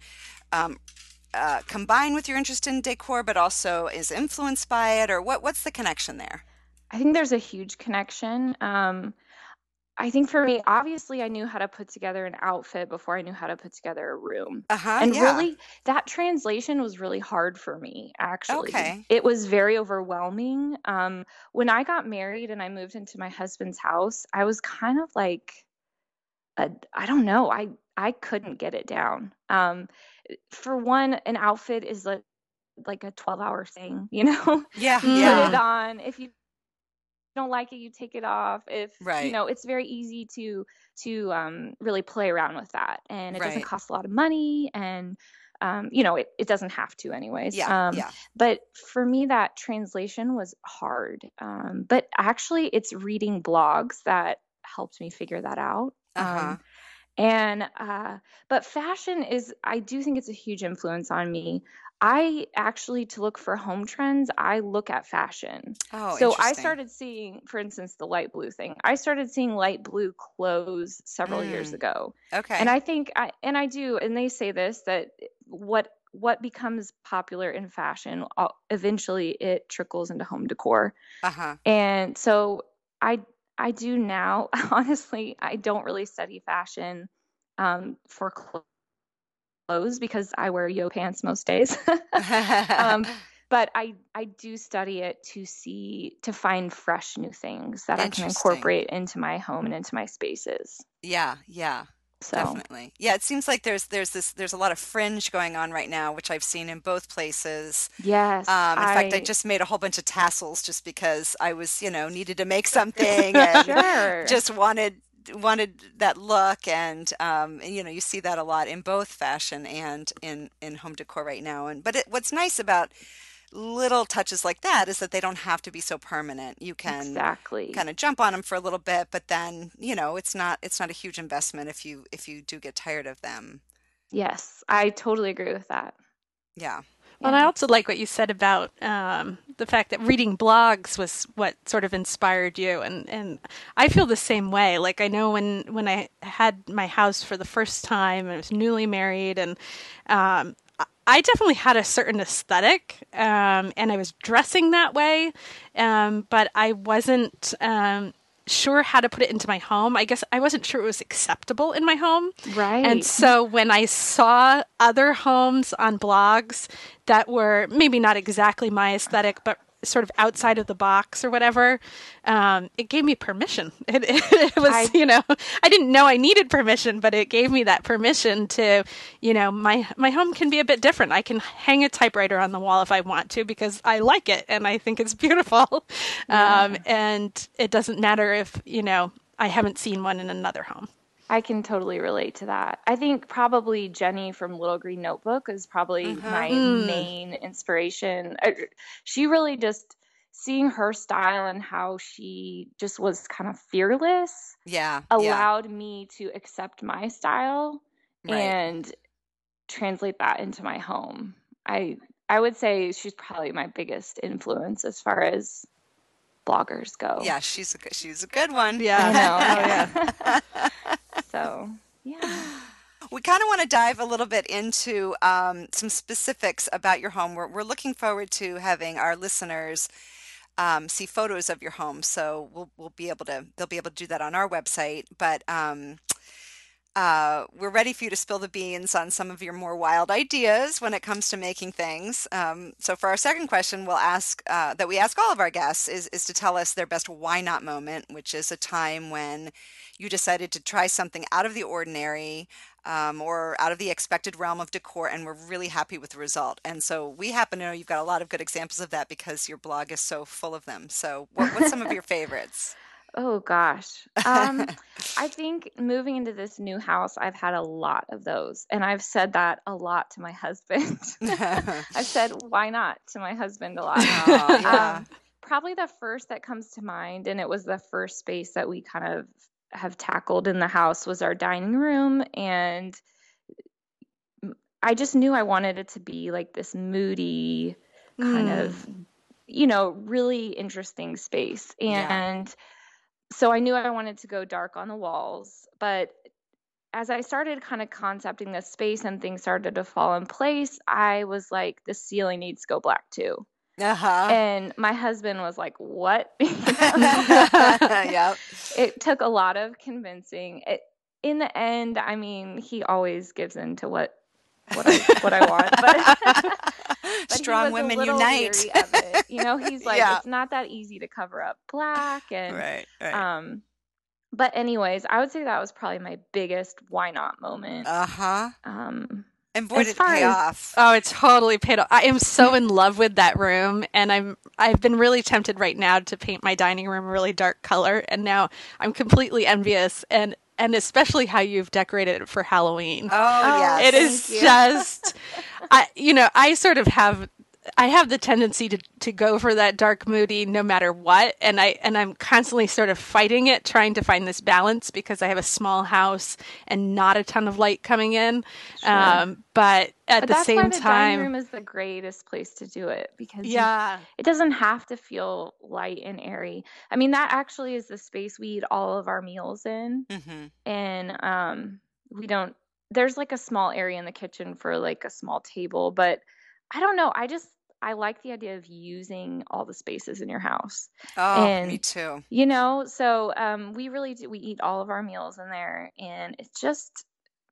um, 0.51 0.77
uh, 1.33 1.61
combine 1.67 2.13
with 2.13 2.27
your 2.27 2.37
interest 2.37 2.67
in 2.67 2.81
decor, 2.81 3.23
but 3.23 3.37
also 3.37 3.87
is 3.87 4.11
influenced 4.11 4.67
by 4.67 5.01
it, 5.01 5.09
or 5.09 5.21
what? 5.21 5.41
What's 5.41 5.63
the 5.63 5.71
connection 5.71 6.17
there? 6.17 6.43
I 6.91 6.97
think 6.97 7.13
there's 7.13 7.31
a 7.31 7.37
huge 7.37 7.77
connection. 7.77 8.57
Um, 8.61 9.13
I 9.99 10.09
think 10.09 10.29
for 10.29 10.45
me, 10.45 10.61
obviously, 10.65 11.21
I 11.21 11.27
knew 11.27 11.45
how 11.45 11.59
to 11.59 11.67
put 11.67 11.89
together 11.89 12.25
an 12.25 12.37
outfit 12.41 12.87
before 12.87 13.17
I 13.17 13.21
knew 13.21 13.33
how 13.33 13.47
to 13.47 13.57
put 13.57 13.73
together 13.73 14.11
a 14.11 14.15
room. 14.15 14.63
Uh-huh, 14.69 14.99
and 15.01 15.13
yeah. 15.13 15.23
really, 15.23 15.57
that 15.83 16.07
translation 16.07 16.81
was 16.81 17.01
really 17.01 17.19
hard 17.19 17.59
for 17.59 17.77
me, 17.77 18.13
actually. 18.17 18.69
Okay. 18.69 19.05
It 19.09 19.25
was 19.25 19.45
very 19.45 19.77
overwhelming. 19.77 20.77
Um, 20.85 21.25
when 21.51 21.69
I 21.69 21.83
got 21.83 22.07
married 22.07 22.49
and 22.49 22.63
I 22.63 22.69
moved 22.69 22.95
into 22.95 23.19
my 23.19 23.27
husband's 23.27 23.77
house, 23.77 24.25
I 24.33 24.45
was 24.45 24.61
kind 24.61 25.01
of 25.01 25.09
like, 25.15 25.51
I 26.57 27.05
don't 27.05 27.25
know, 27.25 27.51
I, 27.51 27.67
I 27.97 28.13
couldn't 28.13 28.57
get 28.57 28.75
it 28.75 28.87
down. 28.87 29.33
Um, 29.49 29.89
for 30.51 30.77
one, 30.77 31.15
an 31.25 31.35
outfit 31.35 31.83
is 31.83 32.05
like, 32.05 32.23
like 32.87 33.03
a 33.03 33.11
12 33.11 33.41
hour 33.41 33.65
thing, 33.65 34.07
you 34.11 34.23
know? 34.23 34.63
Yeah. 34.77 35.01
yeah. 35.03 35.45
Put 35.45 35.53
it 35.53 35.59
on. 35.59 35.99
If 35.99 36.19
you 36.19 36.29
don't 37.35 37.49
like 37.49 37.71
it, 37.71 37.77
you 37.77 37.91
take 37.91 38.15
it 38.15 38.23
off. 38.23 38.63
If 38.67 38.91
right. 39.01 39.25
you 39.25 39.31
know, 39.31 39.47
it's 39.47 39.65
very 39.65 39.85
easy 39.85 40.27
to 40.35 40.65
to 41.03 41.31
um, 41.31 41.73
really 41.79 42.01
play 42.01 42.29
around 42.29 42.55
with 42.55 42.71
that, 42.71 43.01
and 43.09 43.35
it 43.35 43.39
right. 43.39 43.47
doesn't 43.47 43.63
cost 43.63 43.89
a 43.89 43.93
lot 43.93 44.05
of 44.05 44.11
money, 44.11 44.71
and 44.73 45.17
um, 45.61 45.89
you 45.91 46.03
know, 46.03 46.15
it, 46.15 46.27
it 46.37 46.47
doesn't 46.47 46.71
have 46.71 46.95
to 46.97 47.11
anyways. 47.11 47.55
Yeah, 47.55 47.89
um, 47.89 47.95
yeah. 47.95 48.09
But 48.35 48.59
for 48.91 49.05
me, 49.05 49.27
that 49.27 49.57
translation 49.57 50.35
was 50.35 50.55
hard. 50.65 51.21
Um, 51.39 51.85
but 51.87 52.07
actually, 52.17 52.67
it's 52.67 52.93
reading 52.93 53.43
blogs 53.43 54.01
that 54.05 54.37
helped 54.61 55.01
me 55.01 55.09
figure 55.09 55.41
that 55.41 55.57
out. 55.57 55.93
Uh-huh. 56.15 56.39
Um, 56.39 56.59
and 57.19 57.65
uh, 57.77 58.17
but 58.47 58.65
fashion 58.65 59.23
is, 59.23 59.53
I 59.61 59.79
do 59.79 60.01
think 60.01 60.17
it's 60.17 60.29
a 60.29 60.33
huge 60.33 60.63
influence 60.63 61.11
on 61.11 61.29
me. 61.29 61.63
I 62.01 62.47
actually, 62.55 63.07
to 63.07 63.21
look 63.21 63.37
for 63.37 63.57
home 63.57 63.85
trends, 63.85 64.29
I 64.37 64.59
look 64.61 64.89
at 64.89 65.05
fashion. 65.05 65.75
Oh, 65.91 66.15
so 66.15 66.33
I 66.39 66.53
started 66.53 66.89
seeing, 66.89 67.41
for 67.45 67.59
instance, 67.59 67.95
the 67.95 68.07
light 68.07 68.31
blue 68.31 68.51
thing. 68.51 68.75
I 68.85 68.95
started 68.95 69.29
seeing 69.29 69.53
light 69.53 69.83
blue 69.83 70.13
clothes 70.13 71.01
several 71.03 71.41
mm. 71.41 71.49
years 71.49 71.73
ago. 71.73 72.13
Okay. 72.33 72.55
And 72.57 72.69
I 72.69 72.79
think 72.79 73.11
I 73.17 73.31
and 73.43 73.57
I 73.57 73.65
do, 73.65 73.97
and 73.97 74.15
they 74.15 74.29
say 74.29 74.53
this 74.53 74.83
that 74.85 75.09
what 75.45 75.89
what 76.13 76.41
becomes 76.41 76.93
popular 77.03 77.51
in 77.51 77.69
fashion 77.69 78.25
uh, 78.37 78.47
eventually 78.69 79.31
it 79.31 79.67
trickles 79.67 80.09
into 80.09 80.23
home 80.23 80.47
decor. 80.47 80.93
Uh-huh. 81.21 81.57
And 81.65 82.17
so 82.17 82.63
I 83.01 83.19
I 83.59 83.71
do 83.71 83.97
now. 83.97 84.49
Honestly, 84.71 85.35
I 85.39 85.57
don't 85.57 85.83
really 85.83 86.05
study 86.05 86.39
fashion 86.39 87.09
um, 87.57 87.97
for 88.07 88.31
clothes 89.67 89.99
because 89.99 90.33
I 90.37 90.49
wear 90.49 90.67
yo 90.67 90.89
pants 90.89 91.23
most 91.23 91.45
days. 91.45 91.77
um, 92.77 93.05
but 93.49 93.69
I 93.75 93.95
I 94.15 94.25
do 94.25 94.57
study 94.57 94.99
it 94.99 95.21
to 95.33 95.45
see 95.45 96.17
to 96.23 96.33
find 96.33 96.71
fresh 96.71 97.17
new 97.17 97.31
things 97.31 97.85
that 97.85 97.99
I 97.99 98.07
can 98.09 98.25
incorporate 98.25 98.87
into 98.87 99.19
my 99.19 99.37
home 99.37 99.65
and 99.65 99.75
into 99.75 99.93
my 99.93 100.05
spaces. 100.05 100.83
Yeah, 101.01 101.35
yeah. 101.47 101.85
So. 102.21 102.37
Definitely. 102.37 102.91
Yeah, 102.99 103.15
it 103.15 103.23
seems 103.23 103.47
like 103.47 103.63
there's 103.63 103.85
there's 103.87 104.09
this 104.09 104.33
there's 104.33 104.51
a 104.51 104.57
lot 104.57 104.73
of 104.73 104.79
fringe 104.79 105.31
going 105.31 105.55
on 105.55 105.71
right 105.71 105.89
now, 105.89 106.11
which 106.11 106.29
I've 106.29 106.43
seen 106.43 106.69
in 106.69 106.79
both 106.79 107.07
places. 107.07 107.89
Yes. 108.03 108.47
Um, 108.47 108.77
in 108.77 108.83
I... 108.83 108.93
fact, 108.93 109.13
I 109.13 109.19
just 109.21 109.45
made 109.45 109.61
a 109.61 109.65
whole 109.65 109.77
bunch 109.77 109.97
of 109.97 110.05
tassels 110.05 110.61
just 110.61 110.83
because 110.83 111.35
I 111.39 111.53
was, 111.53 111.81
you 111.81 111.89
know, 111.89 112.09
needed 112.09 112.37
to 112.37 112.45
make 112.45 112.67
something 112.67 113.35
and 113.35 113.65
sure. 113.65 114.25
just 114.27 114.53
wanted 114.53 114.95
wanted 115.33 115.81
that 115.97 116.17
look 116.17 116.67
and 116.67 117.11
um, 117.19 117.61
you 117.61 117.83
know 117.83 117.89
you 117.89 118.01
see 118.01 118.19
that 118.19 118.37
a 118.37 118.43
lot 118.43 118.67
in 118.67 118.81
both 118.81 119.07
fashion 119.07 119.65
and 119.65 120.11
in 120.21 120.49
in 120.61 120.75
home 120.75 120.95
decor 120.95 121.23
right 121.23 121.43
now 121.43 121.67
and 121.67 121.83
but 121.83 121.95
it, 121.95 122.05
what's 122.07 122.31
nice 122.31 122.59
about 122.59 122.89
little 123.51 124.05
touches 124.05 124.45
like 124.45 124.61
that 124.61 124.87
is 124.87 124.99
that 124.99 125.11
they 125.11 125.19
don't 125.19 125.39
have 125.39 125.61
to 125.63 125.71
be 125.71 125.79
so 125.79 125.97
permanent. 125.97 126.61
You 126.61 126.75
can 126.75 127.07
exactly. 127.07 127.71
kind 127.71 127.89
of 127.89 127.95
jump 127.95 128.19
on 128.19 128.33
them 128.33 128.41
for 128.41 128.55
a 128.55 128.59
little 128.59 128.79
bit 128.79 129.07
but 129.11 129.27
then 129.27 129.71
you 129.77 129.95
know 129.95 130.15
it's 130.15 130.35
not 130.35 130.59
it's 130.61 130.79
not 130.79 130.89
a 130.89 130.93
huge 130.93 131.17
investment 131.17 131.69
if 131.69 131.85
you 131.85 132.05
if 132.11 132.27
you 132.27 132.41
do 132.41 132.59
get 132.59 132.75
tired 132.75 133.07
of 133.07 133.21
them. 133.21 133.61
Yes 134.11 134.63
i 134.67 134.89
totally 134.89 135.29
agree 135.29 135.53
with 135.53 135.67
that. 135.67 135.93
Yeah. 136.55 136.81
And 137.21 137.35
I 137.35 137.43
also 137.43 137.67
like 137.67 137.87
what 137.87 137.97
you 137.97 138.05
said 138.05 138.29
about 138.29 138.71
um, 138.81 139.37
the 139.57 139.65
fact 139.65 139.89
that 139.89 139.99
reading 139.99 140.37
blogs 140.37 140.97
was 140.97 141.27
what 141.35 141.55
sort 141.67 141.83
of 141.83 141.93
inspired 141.93 142.57
you, 142.57 142.81
and, 142.81 143.09
and 143.09 143.39
I 143.75 143.89
feel 143.89 144.05
the 144.05 144.15
same 144.15 144.51
way. 144.51 144.77
Like 144.77 145.01
I 145.01 145.09
know 145.09 145.31
when 145.31 145.65
when 145.69 145.89
I 145.89 146.07
had 146.23 146.69
my 146.69 146.87
house 146.87 147.21
for 147.21 147.35
the 147.35 147.43
first 147.43 147.83
time, 147.83 148.29
I 148.29 148.37
was 148.37 148.53
newly 148.53 148.85
married, 148.85 149.37
and 149.37 149.57
um, 150.07 150.55
I 151.09 151.21
definitely 151.21 151.55
had 151.55 151.75
a 151.75 151.83
certain 151.83 152.19
aesthetic, 152.19 152.97
um, 153.13 153.73
and 153.75 153.91
I 153.91 153.97
was 153.97 154.11
dressing 154.21 154.71
that 154.71 154.93
way, 154.93 155.31
um, 155.75 156.27
but 156.29 156.51
I 156.53 156.73
wasn't 156.73 157.55
um, 157.59 158.13
sure 158.45 158.83
how 158.83 158.99
to 158.99 159.09
put 159.09 159.23
it 159.23 159.31
into 159.31 159.47
my 159.47 159.57
home. 159.57 159.97
I 159.97 160.05
guess 160.05 160.23
I 160.31 160.39
wasn't 160.39 160.67
sure 160.67 160.81
it 160.81 160.85
was 160.85 161.01
acceptable 161.01 161.71
in 161.71 161.83
my 161.83 161.95
home. 161.95 162.29
Right. 162.53 162.85
And 162.85 163.03
so 163.03 163.43
when 163.43 163.71
I 163.71 163.85
saw 163.85 164.61
other 164.79 165.13
homes 165.13 165.73
on 165.73 165.97
blogs 165.97 166.67
that 167.07 167.27
were 167.27 167.67
maybe 167.71 167.99
not 167.99 168.15
exactly 168.15 168.69
my 168.69 168.93
aesthetic, 168.93 169.43
but 169.43 169.57
sort 169.83 170.03
of 170.03 170.11
outside 170.17 170.57
of 170.57 170.67
the 170.67 170.75
box 170.75 171.23
or 171.23 171.29
whatever, 171.29 171.79
um, 172.25 172.69
it 172.77 172.89
gave 172.89 173.05
me 173.05 173.15
permission. 173.15 173.71
It, 173.87 174.03
it, 174.07 174.23
it 174.31 174.55
was, 174.55 174.71
I, 174.71 174.89
you 174.93 175.05
know, 175.05 175.21
I 175.63 175.69
didn't 175.69 175.91
know 175.91 176.05
I 176.05 176.17
needed 176.17 176.49
permission, 176.49 176.99
but 176.99 177.13
it 177.13 177.29
gave 177.29 177.51
me 177.51 177.63
that 177.63 177.83
permission 177.83 178.47
to, 178.49 178.83
you 179.21 179.33
know, 179.33 179.51
my 179.51 179.87
my 179.97 180.09
home 180.09 180.33
can 180.33 180.49
be 180.49 180.59
a 180.59 180.65
bit 180.65 180.81
different. 180.81 181.11
I 181.11 181.21
can 181.21 181.39
hang 181.39 181.83
a 181.83 181.89
typewriter 181.89 182.39
on 182.39 182.51
the 182.51 182.59
wall 182.59 182.81
if 182.81 182.91
I 182.91 183.01
want 183.01 183.29
to 183.31 183.43
because 183.45 183.81
I 183.85 183.99
like 183.99 184.29
it 184.29 184.45
and 184.47 184.67
I 184.67 184.77
think 184.77 184.99
it's 184.99 185.13
beautiful. 185.15 185.85
Yeah. 186.27 186.63
Um, 186.63 186.77
and 186.85 187.47
it 187.57 187.71
doesn't 187.71 187.99
matter 187.99 188.33
if 188.33 188.61
you 188.65 188.83
know 188.83 189.11
I 189.37 189.47
haven't 189.47 189.77
seen 189.77 190.03
one 190.03 190.19
in 190.19 190.29
another 190.29 190.63
home. 190.63 190.87
I 191.29 191.41
can 191.41 191.61
totally 191.61 191.99
relate 191.99 192.35
to 192.35 192.47
that. 192.47 192.79
I 192.87 192.95
think 192.95 193.27
probably 193.27 193.87
Jenny 193.87 194.31
from 194.31 194.57
Little 194.57 194.79
Green 194.79 195.01
Notebook 195.01 195.47
is 195.47 195.67
probably 195.67 196.05
mm-hmm. 196.05 196.29
my 196.29 196.49
mm. 196.49 196.87
main 196.87 197.33
inspiration. 197.33 198.35
She 199.03 199.27
really 199.27 199.55
just 199.55 199.95
seeing 200.31 200.71
her 200.71 200.91
style 200.93 201.47
and 201.47 201.61
how 201.61 201.97
she 201.97 202.69
just 202.79 202.99
was 202.99 203.27
kind 203.27 203.49
of 203.49 203.59
fearless. 203.59 204.55
Yeah. 204.65 205.01
Allowed 205.11 205.65
yeah. 205.65 205.75
me 205.75 206.07
to 206.17 206.31
accept 206.33 206.81
my 206.81 207.09
style 207.09 207.81
right. 208.27 208.39
and 208.39 208.91
translate 209.67 210.17
that 210.19 210.39
into 210.39 210.63
my 210.63 210.79
home. 210.79 211.35
I 211.65 211.97
I 212.27 212.39
would 212.39 212.57
say 212.57 212.91
she's 212.91 213.13
probably 213.13 213.51
my 213.51 213.67
biggest 213.67 214.19
influence 214.21 214.85
as 214.85 215.01
far 215.01 215.21
as 215.21 215.65
bloggers 216.45 216.97
go. 216.97 217.19
Yeah, 217.23 217.39
she's 217.39 217.75
a 217.75 217.77
good, 217.77 217.93
she's 217.95 218.23
a 218.23 218.27
good 218.27 218.51
one. 218.51 218.79
Yeah. 218.79 218.97
I 218.99 219.11
know. 219.13 220.01
oh, 220.25 220.41
yeah. 220.55 220.59
so, 221.31 221.69
yeah. 222.03 222.19
We 223.11 223.21
kind 223.21 223.41
of 223.41 223.47
want 223.47 223.61
to 223.61 223.67
dive 223.67 223.99
a 223.99 224.05
little 224.05 224.25
bit 224.25 224.45
into 224.45 225.15
um, 225.21 225.67
some 225.71 225.89
specifics 225.89 226.67
about 226.71 226.99
your 226.99 227.11
home. 227.11 227.33
We're, 227.33 227.47
we're 227.47 227.63
looking 227.63 227.93
forward 227.93 228.29
to 228.31 228.55
having 228.55 228.97
our 228.97 229.15
listeners 229.15 229.87
um, 230.59 230.89
see 230.89 231.05
photos 231.05 231.49
of 231.49 231.61
your 231.61 231.71
home, 231.71 232.03
so 232.03 232.49
we'll 232.53 232.69
we'll 232.77 232.93
be 232.95 233.09
able 233.09 233.25
to 233.25 233.45
they'll 233.55 233.65
be 233.65 233.77
able 233.77 233.89
to 233.89 233.95
do 233.95 234.07
that 234.07 234.21
on 234.21 234.35
our 234.35 234.47
website. 234.47 235.05
But 235.17 235.43
um, 235.47 235.97
uh, 236.99 237.45
we're 237.57 237.69
ready 237.69 237.93
for 237.93 238.03
you 238.03 238.09
to 238.09 238.15
spill 238.17 238.39
the 238.39 238.49
beans 238.49 238.93
on 238.93 239.09
some 239.09 239.31
of 239.31 239.41
your 239.41 239.53
more 239.53 239.73
wild 239.73 240.11
ideas 240.11 240.81
when 240.81 240.93
it 240.93 241.01
comes 241.01 241.29
to 241.29 241.37
making 241.37 241.71
things. 241.71 242.27
Um, 242.29 242.73
so, 242.77 242.93
for 242.93 243.07
our 243.07 243.15
second 243.15 243.47
question, 243.47 243.85
we'll 243.85 243.95
ask 243.95 244.43
uh, 244.49 244.73
that 244.73 244.89
we 244.89 244.99
ask 244.99 245.17
all 245.17 245.31
of 245.31 245.39
our 245.39 245.49
guests 245.49 245.87
is, 245.87 246.09
is 246.11 246.25
to 246.25 246.33
tell 246.33 246.57
us 246.57 246.73
their 246.73 246.85
best 246.85 247.07
why 247.07 247.39
not 247.39 247.63
moment, 247.63 248.07
which 248.09 248.33
is 248.33 248.51
a 248.51 248.57
time 248.57 249.11
when 249.11 249.51
you 249.97 250.09
decided 250.09 250.51
to 250.51 250.61
try 250.61 250.87
something 250.87 251.23
out 251.31 251.45
of 251.45 251.53
the 251.53 251.63
ordinary 251.63 252.49
um, 252.85 253.21
or 253.21 253.55
out 253.61 253.71
of 253.71 253.77
the 253.77 253.89
expected 253.89 254.37
realm 254.37 254.59
of 254.59 254.69
decor, 254.69 255.07
and 255.07 255.25
we're 255.25 255.47
really 255.47 255.69
happy 255.69 255.97
with 255.97 256.09
the 256.09 256.17
result. 256.17 256.59
And 256.65 256.83
so, 256.83 257.07
we 257.07 257.31
happen 257.31 257.59
to 257.59 257.65
know 257.65 257.71
you've 257.71 257.87
got 257.87 258.01
a 258.01 258.03
lot 258.03 258.21
of 258.21 258.27
good 258.27 258.41
examples 258.41 258.81
of 258.81 258.89
that 258.89 259.07
because 259.07 259.47
your 259.47 259.57
blog 259.57 259.93
is 259.93 260.01
so 260.01 260.25
full 260.25 260.53
of 260.53 260.65
them. 260.65 260.89
So, 260.89 261.29
what, 261.33 261.53
what's 261.53 261.69
some 261.69 261.81
of 261.81 261.93
your 261.93 262.01
favorites? 262.15 262.75
Oh 263.15 263.39
gosh. 263.39 264.07
Um, 264.25 264.65
I 265.17 265.27
think 265.27 265.71
moving 265.79 266.17
into 266.17 266.33
this 266.33 266.59
new 266.59 266.79
house, 266.79 267.17
I've 267.17 267.35
had 267.35 267.53
a 267.53 267.61
lot 267.61 268.05
of 268.11 268.23
those. 268.23 268.65
And 268.69 268.83
I've 268.83 269.01
said 269.01 269.33
that 269.33 269.61
a 269.65 269.75
lot 269.75 270.11
to 270.11 270.21
my 270.21 270.31
husband. 270.31 270.99
I've 271.21 272.05
said, 272.05 272.31
why 272.49 272.69
not 272.69 272.99
to 273.13 273.19
my 273.19 273.33
husband 273.33 273.79
a 273.79 273.83
lot. 273.83 273.99
Oh, 273.99 274.59
yeah. 274.61 274.97
um, 274.97 275.07
probably 275.41 275.73
the 275.73 275.89
first 275.99 276.29
that 276.29 276.43
comes 276.43 276.71
to 276.71 276.83
mind, 276.83 277.27
and 277.27 277.39
it 277.39 277.49
was 277.49 277.63
the 277.63 277.79
first 277.91 278.19
space 278.19 278.53
that 278.53 278.69
we 278.69 278.81
kind 278.81 279.19
of 279.19 279.25
have 279.71 279.97
tackled 279.97 280.47
in 280.47 280.59
the 280.59 280.67
house, 280.67 281.07
was 281.07 281.21
our 281.21 281.35
dining 281.35 281.75
room. 281.75 282.23
And 282.33 282.95
I 284.81 284.93
just 284.93 285.15
knew 285.15 285.33
I 285.33 285.43
wanted 285.43 285.79
it 285.79 285.89
to 285.89 285.99
be 285.99 286.31
like 286.31 286.53
this 286.53 286.75
moody, 286.75 287.75
kind 288.19 288.49
mm. 288.49 288.65
of, 288.65 288.87
you 289.47 289.67
know, 289.67 289.89
really 289.89 290.47
interesting 290.47 291.17
space. 291.17 291.73
And 291.81 292.47
yeah 292.47 292.53
so 293.31 293.51
I 293.51 293.59
knew 293.59 293.73
I 293.75 293.89
wanted 293.89 294.19
to 294.19 294.27
go 294.27 294.45
dark 294.45 294.77
on 294.77 294.87
the 294.87 294.95
walls, 294.95 295.67
but 295.79 296.11
as 296.93 297.09
I 297.09 297.21
started 297.21 297.61
kind 297.61 297.81
of 297.81 297.89
concepting 297.89 298.51
this 298.51 298.71
space 298.71 299.05
and 299.05 299.21
things 299.21 299.41
started 299.41 299.75
to 299.75 299.83
fall 299.83 300.15
in 300.15 300.25
place, 300.25 300.79
I 300.87 301.25
was 301.25 301.51
like, 301.51 301.81
the 301.85 301.93
ceiling 301.93 302.39
needs 302.39 302.61
to 302.61 302.67
go 302.67 302.79
black 302.79 303.03
too. 303.11 303.45
Uh-huh. 303.79 304.27
And 304.29 304.73
my 304.77 304.93
husband 304.93 305.39
was 305.39 305.57
like, 305.57 305.79
"What?" 305.79 306.33
yep. 306.39 308.37
It 308.77 308.99
took 308.99 309.21
a 309.21 309.27
lot 309.27 309.55
of 309.55 309.79
convincing. 309.79 310.63
It, 310.67 310.81
in 311.23 311.39
the 311.39 311.57
end, 311.57 311.97
I 311.97 312.15
mean, 312.15 312.57
he 312.57 312.83
always 312.83 313.31
gives 313.31 313.55
in 313.55 313.77
to 313.77 313.87
what 313.87 314.15
what 314.73 314.85
I 314.85 314.97
what 315.21 315.33
I 315.33 315.49
want. 315.49 315.69
But, 315.81 316.17
but 316.23 316.73
strong 317.29 317.71
women 317.71 317.99
unite. 317.99 318.65
You 319.27 319.43
know, 319.43 319.57
he's 319.69 319.85
like, 319.85 319.97
yeah. 319.97 320.17
it's 320.17 320.25
not 320.25 320.51
that 320.51 320.67
easy 320.67 320.99
to 320.99 321.07
cover 321.07 321.41
up 321.41 321.57
black 321.71 322.23
and 322.31 322.55
right, 322.55 322.85
right. 323.01 323.13
um. 323.13 323.61
But 324.31 324.55
anyways, 324.55 325.07
I 325.09 325.19
would 325.19 325.31
say 325.31 325.43
that 325.43 325.59
was 325.59 325.71
probably 325.71 325.99
my 325.99 326.19
biggest 326.33 326.77
why 326.89 327.09
not 327.11 327.41
moment. 327.41 327.87
Uh 327.87 328.05
huh. 328.05 328.49
Um. 328.63 329.25
And 329.55 329.67
boy, 329.67 329.83
did 329.83 329.87
it 329.89 329.97
pay 329.97 330.23
as, 330.23 330.35
off. 330.35 330.73
Oh, 330.77 330.93
it 330.93 331.03
totally 331.05 331.57
paid 331.57 331.79
off. 331.79 331.87
I 331.89 332.03
am 332.03 332.19
so 332.19 332.53
in 332.55 332.67
love 332.67 332.99
with 332.99 333.15
that 333.15 333.39
room, 333.39 333.83
and 333.93 334.11
I'm 334.11 334.37
I've 334.59 334.79
been 334.79 334.97
really 334.97 335.23
tempted 335.23 335.59
right 335.59 335.77
now 335.77 335.99
to 335.99 336.17
paint 336.17 336.43
my 336.43 336.53
dining 336.53 336.87
room 336.87 337.05
a 337.05 337.09
really 337.09 337.33
dark 337.33 337.63
color, 337.63 338.03
and 338.07 338.23
now 338.23 338.49
I'm 338.79 338.93
completely 338.93 339.47
envious. 339.47 340.05
And 340.11 340.35
and 340.59 340.75
especially 340.75 341.25
how 341.25 341.39
you've 341.39 341.71
decorated 341.71 342.21
it 342.21 342.29
for 342.29 342.43
Halloween. 342.43 343.09
Oh, 343.11 343.41
oh 343.43 343.59
yes. 343.59 343.87
It 343.87 343.93
is 343.95 344.41
just 344.41 345.15
I 345.71 345.87
you 345.95 346.13
know, 346.13 346.29
I 346.35 346.53
sort 346.53 346.77
of 346.77 346.87
have 346.87 347.29
I 347.77 347.87
have 347.87 348.09
the 348.09 348.17
tendency 348.17 348.69
to, 348.69 348.77
to 349.01 349.11
go 349.11 349.37
for 349.37 349.53
that 349.53 349.77
dark 349.77 350.07
moody 350.07 350.45
no 350.45 350.63
matter 350.63 350.93
what 350.93 351.35
and 351.41 351.59
I 351.59 351.77
and 351.81 351.97
I'm 351.97 352.13
constantly 352.13 352.67
sort 352.67 352.89
of 352.89 352.97
fighting 352.97 353.47
it 353.47 353.65
trying 353.65 353.93
to 353.95 354.03
find 354.03 354.27
this 354.27 354.41
balance 354.41 354.91
because 354.91 355.21
I 355.21 355.27
have 355.27 355.37
a 355.37 355.43
small 355.43 355.83
house 355.83 356.37
and 356.67 356.95
not 356.95 357.17
a 357.17 357.23
ton 357.23 357.47
of 357.47 357.59
light 357.59 357.83
coming 357.83 358.13
in 358.13 358.43
sure. 358.79 358.89
um, 358.89 359.43
but 359.53 359.91
at 360.07 360.21
but 360.21 360.27
the 360.27 360.43
same 360.43 360.57
why 360.57 360.69
the 360.69 360.79
time 360.79 361.11
dining 361.11 361.19
room 361.19 361.35
is 361.35 361.49
the 361.49 361.61
greatest 361.61 362.25
place 362.25 362.53
to 362.55 362.67
do 362.67 362.87
it 362.87 363.11
because 363.17 363.45
yeah 363.45 363.97
you, 363.97 364.05
it 364.19 364.23
doesn't 364.23 364.51
have 364.51 364.85
to 364.85 364.97
feel 364.97 365.53
light 365.61 366.01
and 366.03 366.19
airy 366.21 366.63
I 366.89 366.95
mean 366.95 367.11
that 367.11 367.29
actually 367.31 367.75
is 367.75 367.87
the 367.87 367.97
space 367.97 368.39
we 368.39 368.47
eat 368.47 368.63
all 368.71 368.97
of 368.97 369.07
our 369.07 369.21
meals 369.21 369.65
in 369.65 370.05
mm-hmm. 370.09 370.45
and 370.65 371.23
um, 371.23 371.79
we 372.09 372.25
don't 372.25 372.55
there's 372.91 373.17
like 373.17 373.31
a 373.31 373.37
small 373.37 373.71
area 373.71 373.99
in 373.99 374.05
the 374.05 374.11
kitchen 374.11 374.55
for 374.55 374.77
like 374.77 375.03
a 375.05 375.09
small 375.09 375.41
table 375.41 375.91
but 375.91 376.19
I 376.73 376.79
don't 376.79 376.95
know. 376.95 377.11
I 377.13 377.27
just 377.27 377.47
I 377.81 377.93
like 377.93 378.21
the 378.21 378.33
idea 378.33 378.57
of 378.57 378.65
using 378.65 379.43
all 379.49 379.65
the 379.65 379.73
spaces 379.73 380.21
in 380.21 380.29
your 380.29 380.39
house. 380.39 380.89
Oh, 381.15 381.45
and, 381.45 381.69
me 381.69 381.77
too. 381.77 382.23
You 382.29 382.45
know, 382.45 382.85
so 382.85 383.33
um, 383.35 383.73
we 383.73 383.89
really 383.89 384.13
do. 384.15 384.29
We 384.29 384.39
eat 384.39 384.61
all 384.61 384.81
of 384.81 384.89
our 384.89 385.01
meals 385.01 385.37
in 385.37 385.49
there, 385.49 385.91
and 385.97 386.35
it's 386.37 386.59
just 386.59 387.05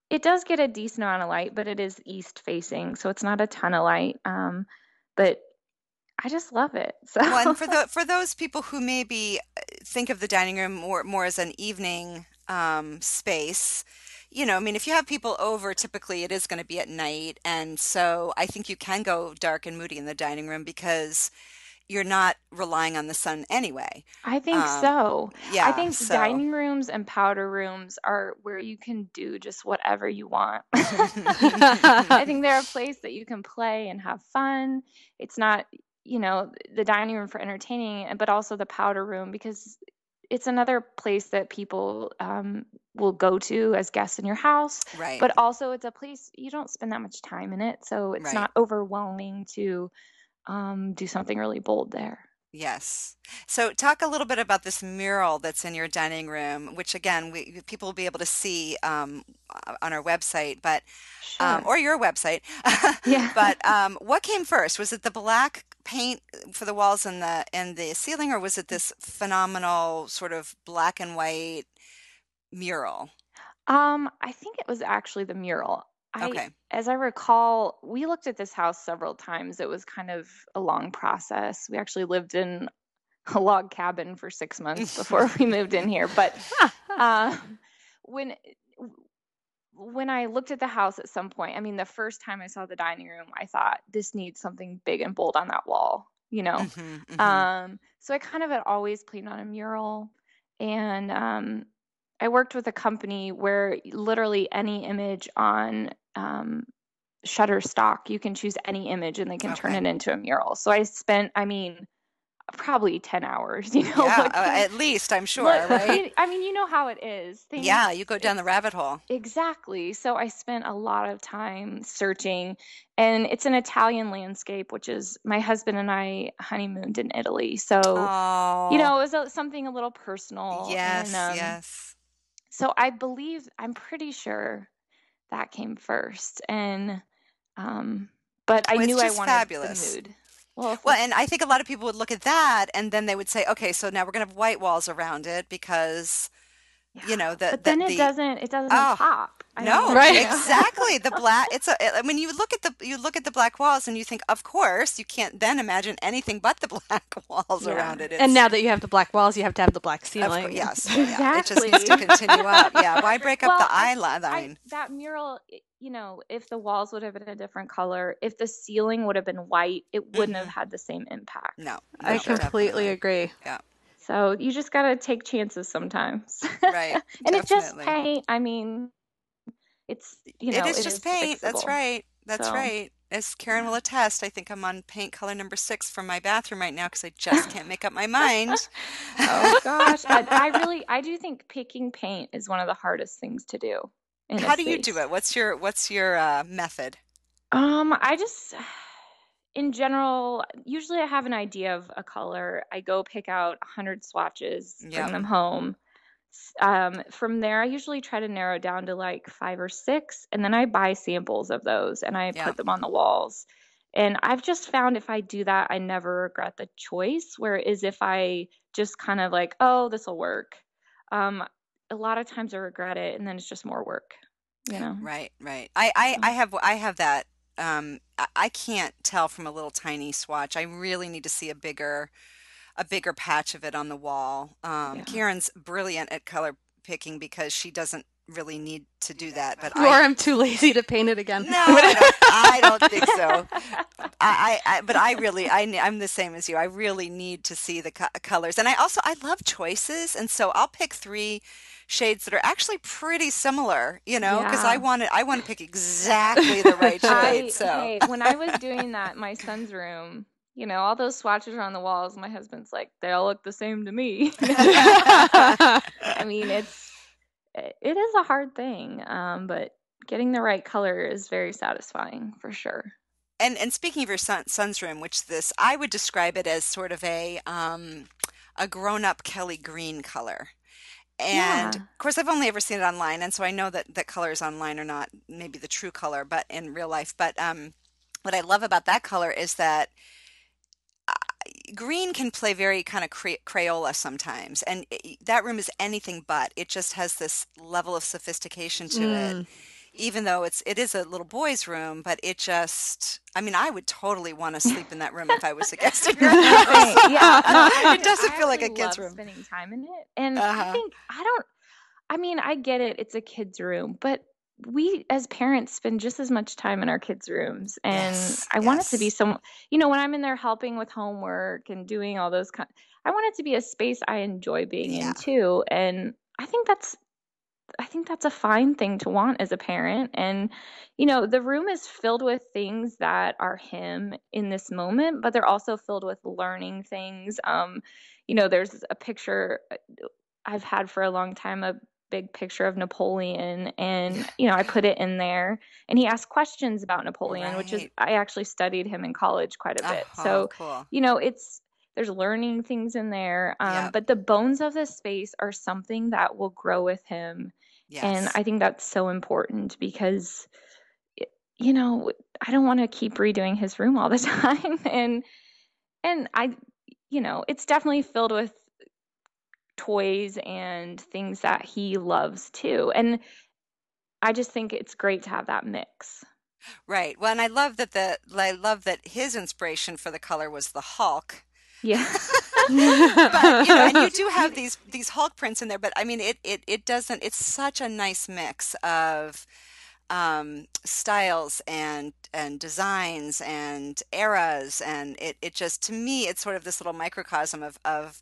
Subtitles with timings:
[0.09, 3.23] it does get a decent amount of light, but it is east facing, so it's
[3.23, 4.17] not a ton of light.
[4.25, 4.65] Um,
[5.15, 5.39] but
[6.21, 6.93] I just love it.
[7.07, 10.75] So well, for the for those people who maybe uh, think of the dining room
[10.75, 13.85] more more as an evening um, space
[14.29, 16.79] you know, I mean, if you have people over, typically it is going to be
[16.79, 17.39] at night.
[17.45, 21.31] And so I think you can go dark and moody in the dining room because
[21.89, 24.03] you're not relying on the sun anyway.
[24.25, 25.31] I think um, so.
[25.53, 25.67] Yeah.
[25.67, 26.13] I think so.
[26.13, 30.63] dining rooms and powder rooms are where you can do just whatever you want.
[30.73, 34.83] I think they're a place that you can play and have fun.
[35.17, 35.65] It's not,
[36.03, 39.77] you know, the dining room for entertaining, but also the powder room because
[40.29, 42.65] it's another place that people um,
[42.95, 44.81] will go to as guests in your house.
[44.97, 45.19] Right.
[45.19, 48.25] But also, it's a place you don't spend that much time in it, so it's
[48.25, 48.33] Right.
[48.33, 49.89] not overwhelming to
[50.47, 52.19] um, do something really bold there.
[52.53, 53.17] Yes.
[53.45, 57.31] So talk a little bit about this mural that's in your dining room, which again,
[57.31, 59.23] we people will be able to see um,
[59.81, 60.81] on our website, but
[61.39, 62.41] um, or your website.
[63.05, 63.29] Yeah.
[63.35, 64.79] But um, what came first?
[64.79, 68.57] Was it the black paint for the walls and the and the ceiling, or was
[68.57, 71.63] it this phenomenal sort of black and white
[72.51, 73.09] mural?
[73.67, 75.83] Um, I think it was actually the mural.
[76.13, 76.49] I, Okay.
[76.71, 79.59] as I recall, we looked at this house several times.
[79.59, 81.67] It was kind of a long process.
[81.69, 82.69] We actually lived in
[83.33, 86.07] a log cabin for six months before we moved in here.
[86.07, 86.35] But
[86.89, 87.37] uh,
[88.03, 88.33] when
[89.77, 92.47] when I looked at the house at some point, I mean, the first time I
[92.47, 96.11] saw the dining room, I thought this needs something big and bold on that wall,
[96.29, 96.59] you know.
[96.59, 97.19] Mhm, mhm.
[97.19, 100.11] Um, so I kind of had always planned on a mural,
[100.59, 101.65] and um,
[102.19, 106.65] I worked with a company where literally any image on um,
[107.25, 110.55] Shutterstock, you can choose any image and they can turn it into a mural.
[110.55, 111.87] So I spent, I mean,
[112.53, 116.13] probably 10 hours, you know, yeah, uh, at least I'm sure, right?
[116.17, 117.41] I mean, you know how it is.
[117.41, 119.01] Things, Yeah, you go down the rabbit hole.
[119.09, 119.93] Exactly.
[119.93, 122.57] So I spent a lot of time searching,
[122.97, 127.57] and it's an Italian landscape, which is my husband and I honeymooned in Italy.
[127.57, 130.67] So, Oh, you know, it was a, something a little personal.
[130.69, 131.95] yes, and, um, yes.
[132.49, 134.67] So I believe, I'm pretty sure
[135.29, 136.41] that came first.
[136.49, 137.01] And,
[137.55, 138.09] um,
[138.45, 139.79] but I Well, it's knew I wanted fabulous.
[139.79, 140.15] the mood.
[140.57, 143.05] Well, Well, and I think a lot of people would look at that and then
[143.05, 146.29] they would say, okay, so now we're going to have white walls around it because,
[147.07, 149.36] you know, the, but the, then it the- doesn't, it doesn't Oh, pop.
[149.57, 150.17] I no, Right.
[150.25, 150.99] exactly.
[150.99, 153.59] The black, it's a, I mean, you look at the, you look at the black
[153.59, 157.65] walls and you think, of course, you can't then imagine anything but the black walls
[157.65, 157.73] Yeah.
[157.75, 158.13] around it.
[158.13, 160.43] And now that you have the black walls, you have to have the black ceiling.
[160.43, 161.71] course, yes, yeah, it just Exactly.
[161.71, 162.71] needs to continue up.
[162.75, 163.01] Yeah.
[163.01, 164.23] Why break up Well, the eye line?
[164.23, 165.39] I, that mural,
[165.79, 169.15] you know, if the walls would have been a different color, if the ceiling would
[169.15, 170.59] have been white, it wouldn't have mm-hmm.
[170.59, 171.57] had the same impact.
[171.57, 172.87] no, I no, completely definitely.
[172.89, 173.31] agree.
[173.45, 173.57] Yeah.
[173.99, 176.41] So you just got to take chances sometimes.
[176.63, 176.95] Right.
[177.25, 178.23] and it's just paint.
[178.29, 178.89] I mean,
[179.87, 181.41] it's, you know, it is just paint.
[181.41, 182.05] That's right.
[182.25, 182.91] That's So- right.
[183.09, 186.59] As Karen will attest, I think I'm on paint color number six for my bathroom
[186.59, 188.51] right now because I just can't make up my mind.
[189.19, 193.21] Oh gosh, I, I really, I do think picking paint is one of the hardest
[193.21, 193.89] things to do.
[194.29, 195.09] How do you do it?
[195.09, 196.97] What's your What's your uh, method?
[197.53, 198.53] Um, I just,
[199.55, 202.63] in general, usually I have an idea of a color.
[202.73, 205.77] I go pick out a hundred swatches, bring them home.
[206.59, 210.43] Um, from there, I usually try to narrow down to like five or six, and
[210.43, 212.45] then I buy samples of those and I Yeah.
[212.45, 213.45] put them on the walls.
[213.93, 217.35] And I've just found if I do that, I never regret the choice.
[217.37, 220.55] Whereas if I just kind of like, oh, this will work,
[221.11, 221.43] um,
[221.89, 224.15] a lot of times I regret it, and then it's just more work,
[224.65, 224.97] you know?
[224.99, 225.69] Right, right.
[225.75, 227.27] I, I, I have I have that.
[227.57, 227.99] Um,
[228.35, 230.55] I can't tell from a little tiny swatch.
[230.55, 232.11] I really need to see a bigger,
[232.77, 234.57] a bigger patch of it on the wall.
[234.63, 235.05] Um, Yeah.
[235.05, 239.59] Karen's brilliant at color picking because she doesn't really need to do that.
[239.59, 241.45] But Or I, I'm too lazy to paint it again.
[241.47, 243.47] no, I don't, I don't think so.
[244.19, 246.55] I, I, I but I really I, I'm the same as you.
[246.57, 250.29] I really need to see the co- colors, and I also I love choices, and
[250.29, 251.41] so I'll pick three
[251.85, 254.77] shades that are actually pretty similar, you know, because I Yeah.
[254.77, 257.45] want to I want to pick exactly the right shade.
[257.45, 260.25] I, so hey, when I was doing that, my son's room,
[260.57, 262.17] you know, all those swatches are on the walls.
[262.17, 264.33] My husband's like, they all look the same to me.
[264.41, 265.81] I
[266.25, 266.93] mean, it's
[267.55, 269.75] it is a hard thing, um, but
[270.07, 272.93] getting the right color is very satisfying for sure.
[273.39, 276.63] and and speaking of your son, son's room, which this I would describe it as
[276.65, 278.05] sort of a um
[278.57, 280.49] a grown up Kelly green color.
[281.19, 281.77] And Yeah.
[281.77, 284.41] of course, I've only ever seen it online, and so I know that that colors
[284.41, 287.13] online are not maybe the true color, but in real life.
[287.17, 287.73] But um,
[288.23, 289.89] what I love about that color is that
[291.75, 296.23] green can play very kind of cray- Crayola sometimes, and it, that room is anything
[296.27, 296.53] but.
[296.55, 299.47] It just has this level of sophistication to it, Mm.
[299.93, 302.01] even though it's it is a little boy's room.
[302.01, 305.43] But it just, I mean, I would totally want to sleep in that room if
[305.43, 307.09] I was a guest in your house.
[307.09, 307.41] Yeah,
[307.93, 309.11] it doesn't I feel like a kid's love room.
[309.13, 310.63] Spending time in it, and Uh-huh.
[310.63, 311.45] I think I don't.
[312.09, 314.23] I mean, I get it; it's a kid's room, but
[314.65, 318.59] we as parents spend just as much time in our kids' rooms, and Yes, I
[318.59, 319.11] want it to be yes.
[319.11, 319.39] some.
[319.69, 322.69] You know, when I'm in there helping with homework and doing all those kind,
[323.05, 325.13] I want it to be a space I enjoy being Yeah.
[325.13, 326.97] in too, and I think that's.
[327.79, 330.11] I think that's a fine thing to want as a parent.
[330.13, 330.51] And,
[330.97, 335.33] you know, the room is filled with things that are him in this moment, but
[335.33, 337.39] they're also filled with learning things.
[337.43, 337.81] Um,
[338.25, 339.75] you know, there's a picture, uh,
[340.45, 341.75] I've had for a long time a
[342.09, 346.29] big picture of Napoleon and you know I put it in there and he asked
[346.29, 347.57] questions about Napoleon right.
[347.57, 350.87] which is I actually studied him in college quite a bit uh-huh, so cool.
[350.91, 351.61] you know it's
[351.95, 353.93] there's learning things in there um, yep.
[353.93, 357.51] but the bones of the space are something that will grow with him
[357.89, 358.03] yes.
[358.03, 360.47] and I think that's so important because
[361.57, 362.11] you know
[362.45, 365.23] I don't want to keep redoing his room all the time and
[366.03, 366.55] and I
[367.09, 368.53] you know it's definitely filled with
[369.77, 372.91] toys and things that he loves too.
[372.93, 373.19] And
[374.21, 376.25] I just think it's great to have that mix.
[376.87, 377.19] Right.
[377.19, 380.69] Well, and I love that the I love that his inspiration for the color was
[380.69, 381.43] the Hulk.
[381.83, 382.05] Yeah.
[382.67, 386.03] but, you know, and you do have these these Hulk prints in there, but I
[386.03, 387.23] mean, it it it doesn't.
[387.23, 389.45] It's such a nice mix of
[390.09, 396.55] um, styles and and designs and eras, and it it just to me, it's sort
[396.55, 398.21] of this little microcosm of of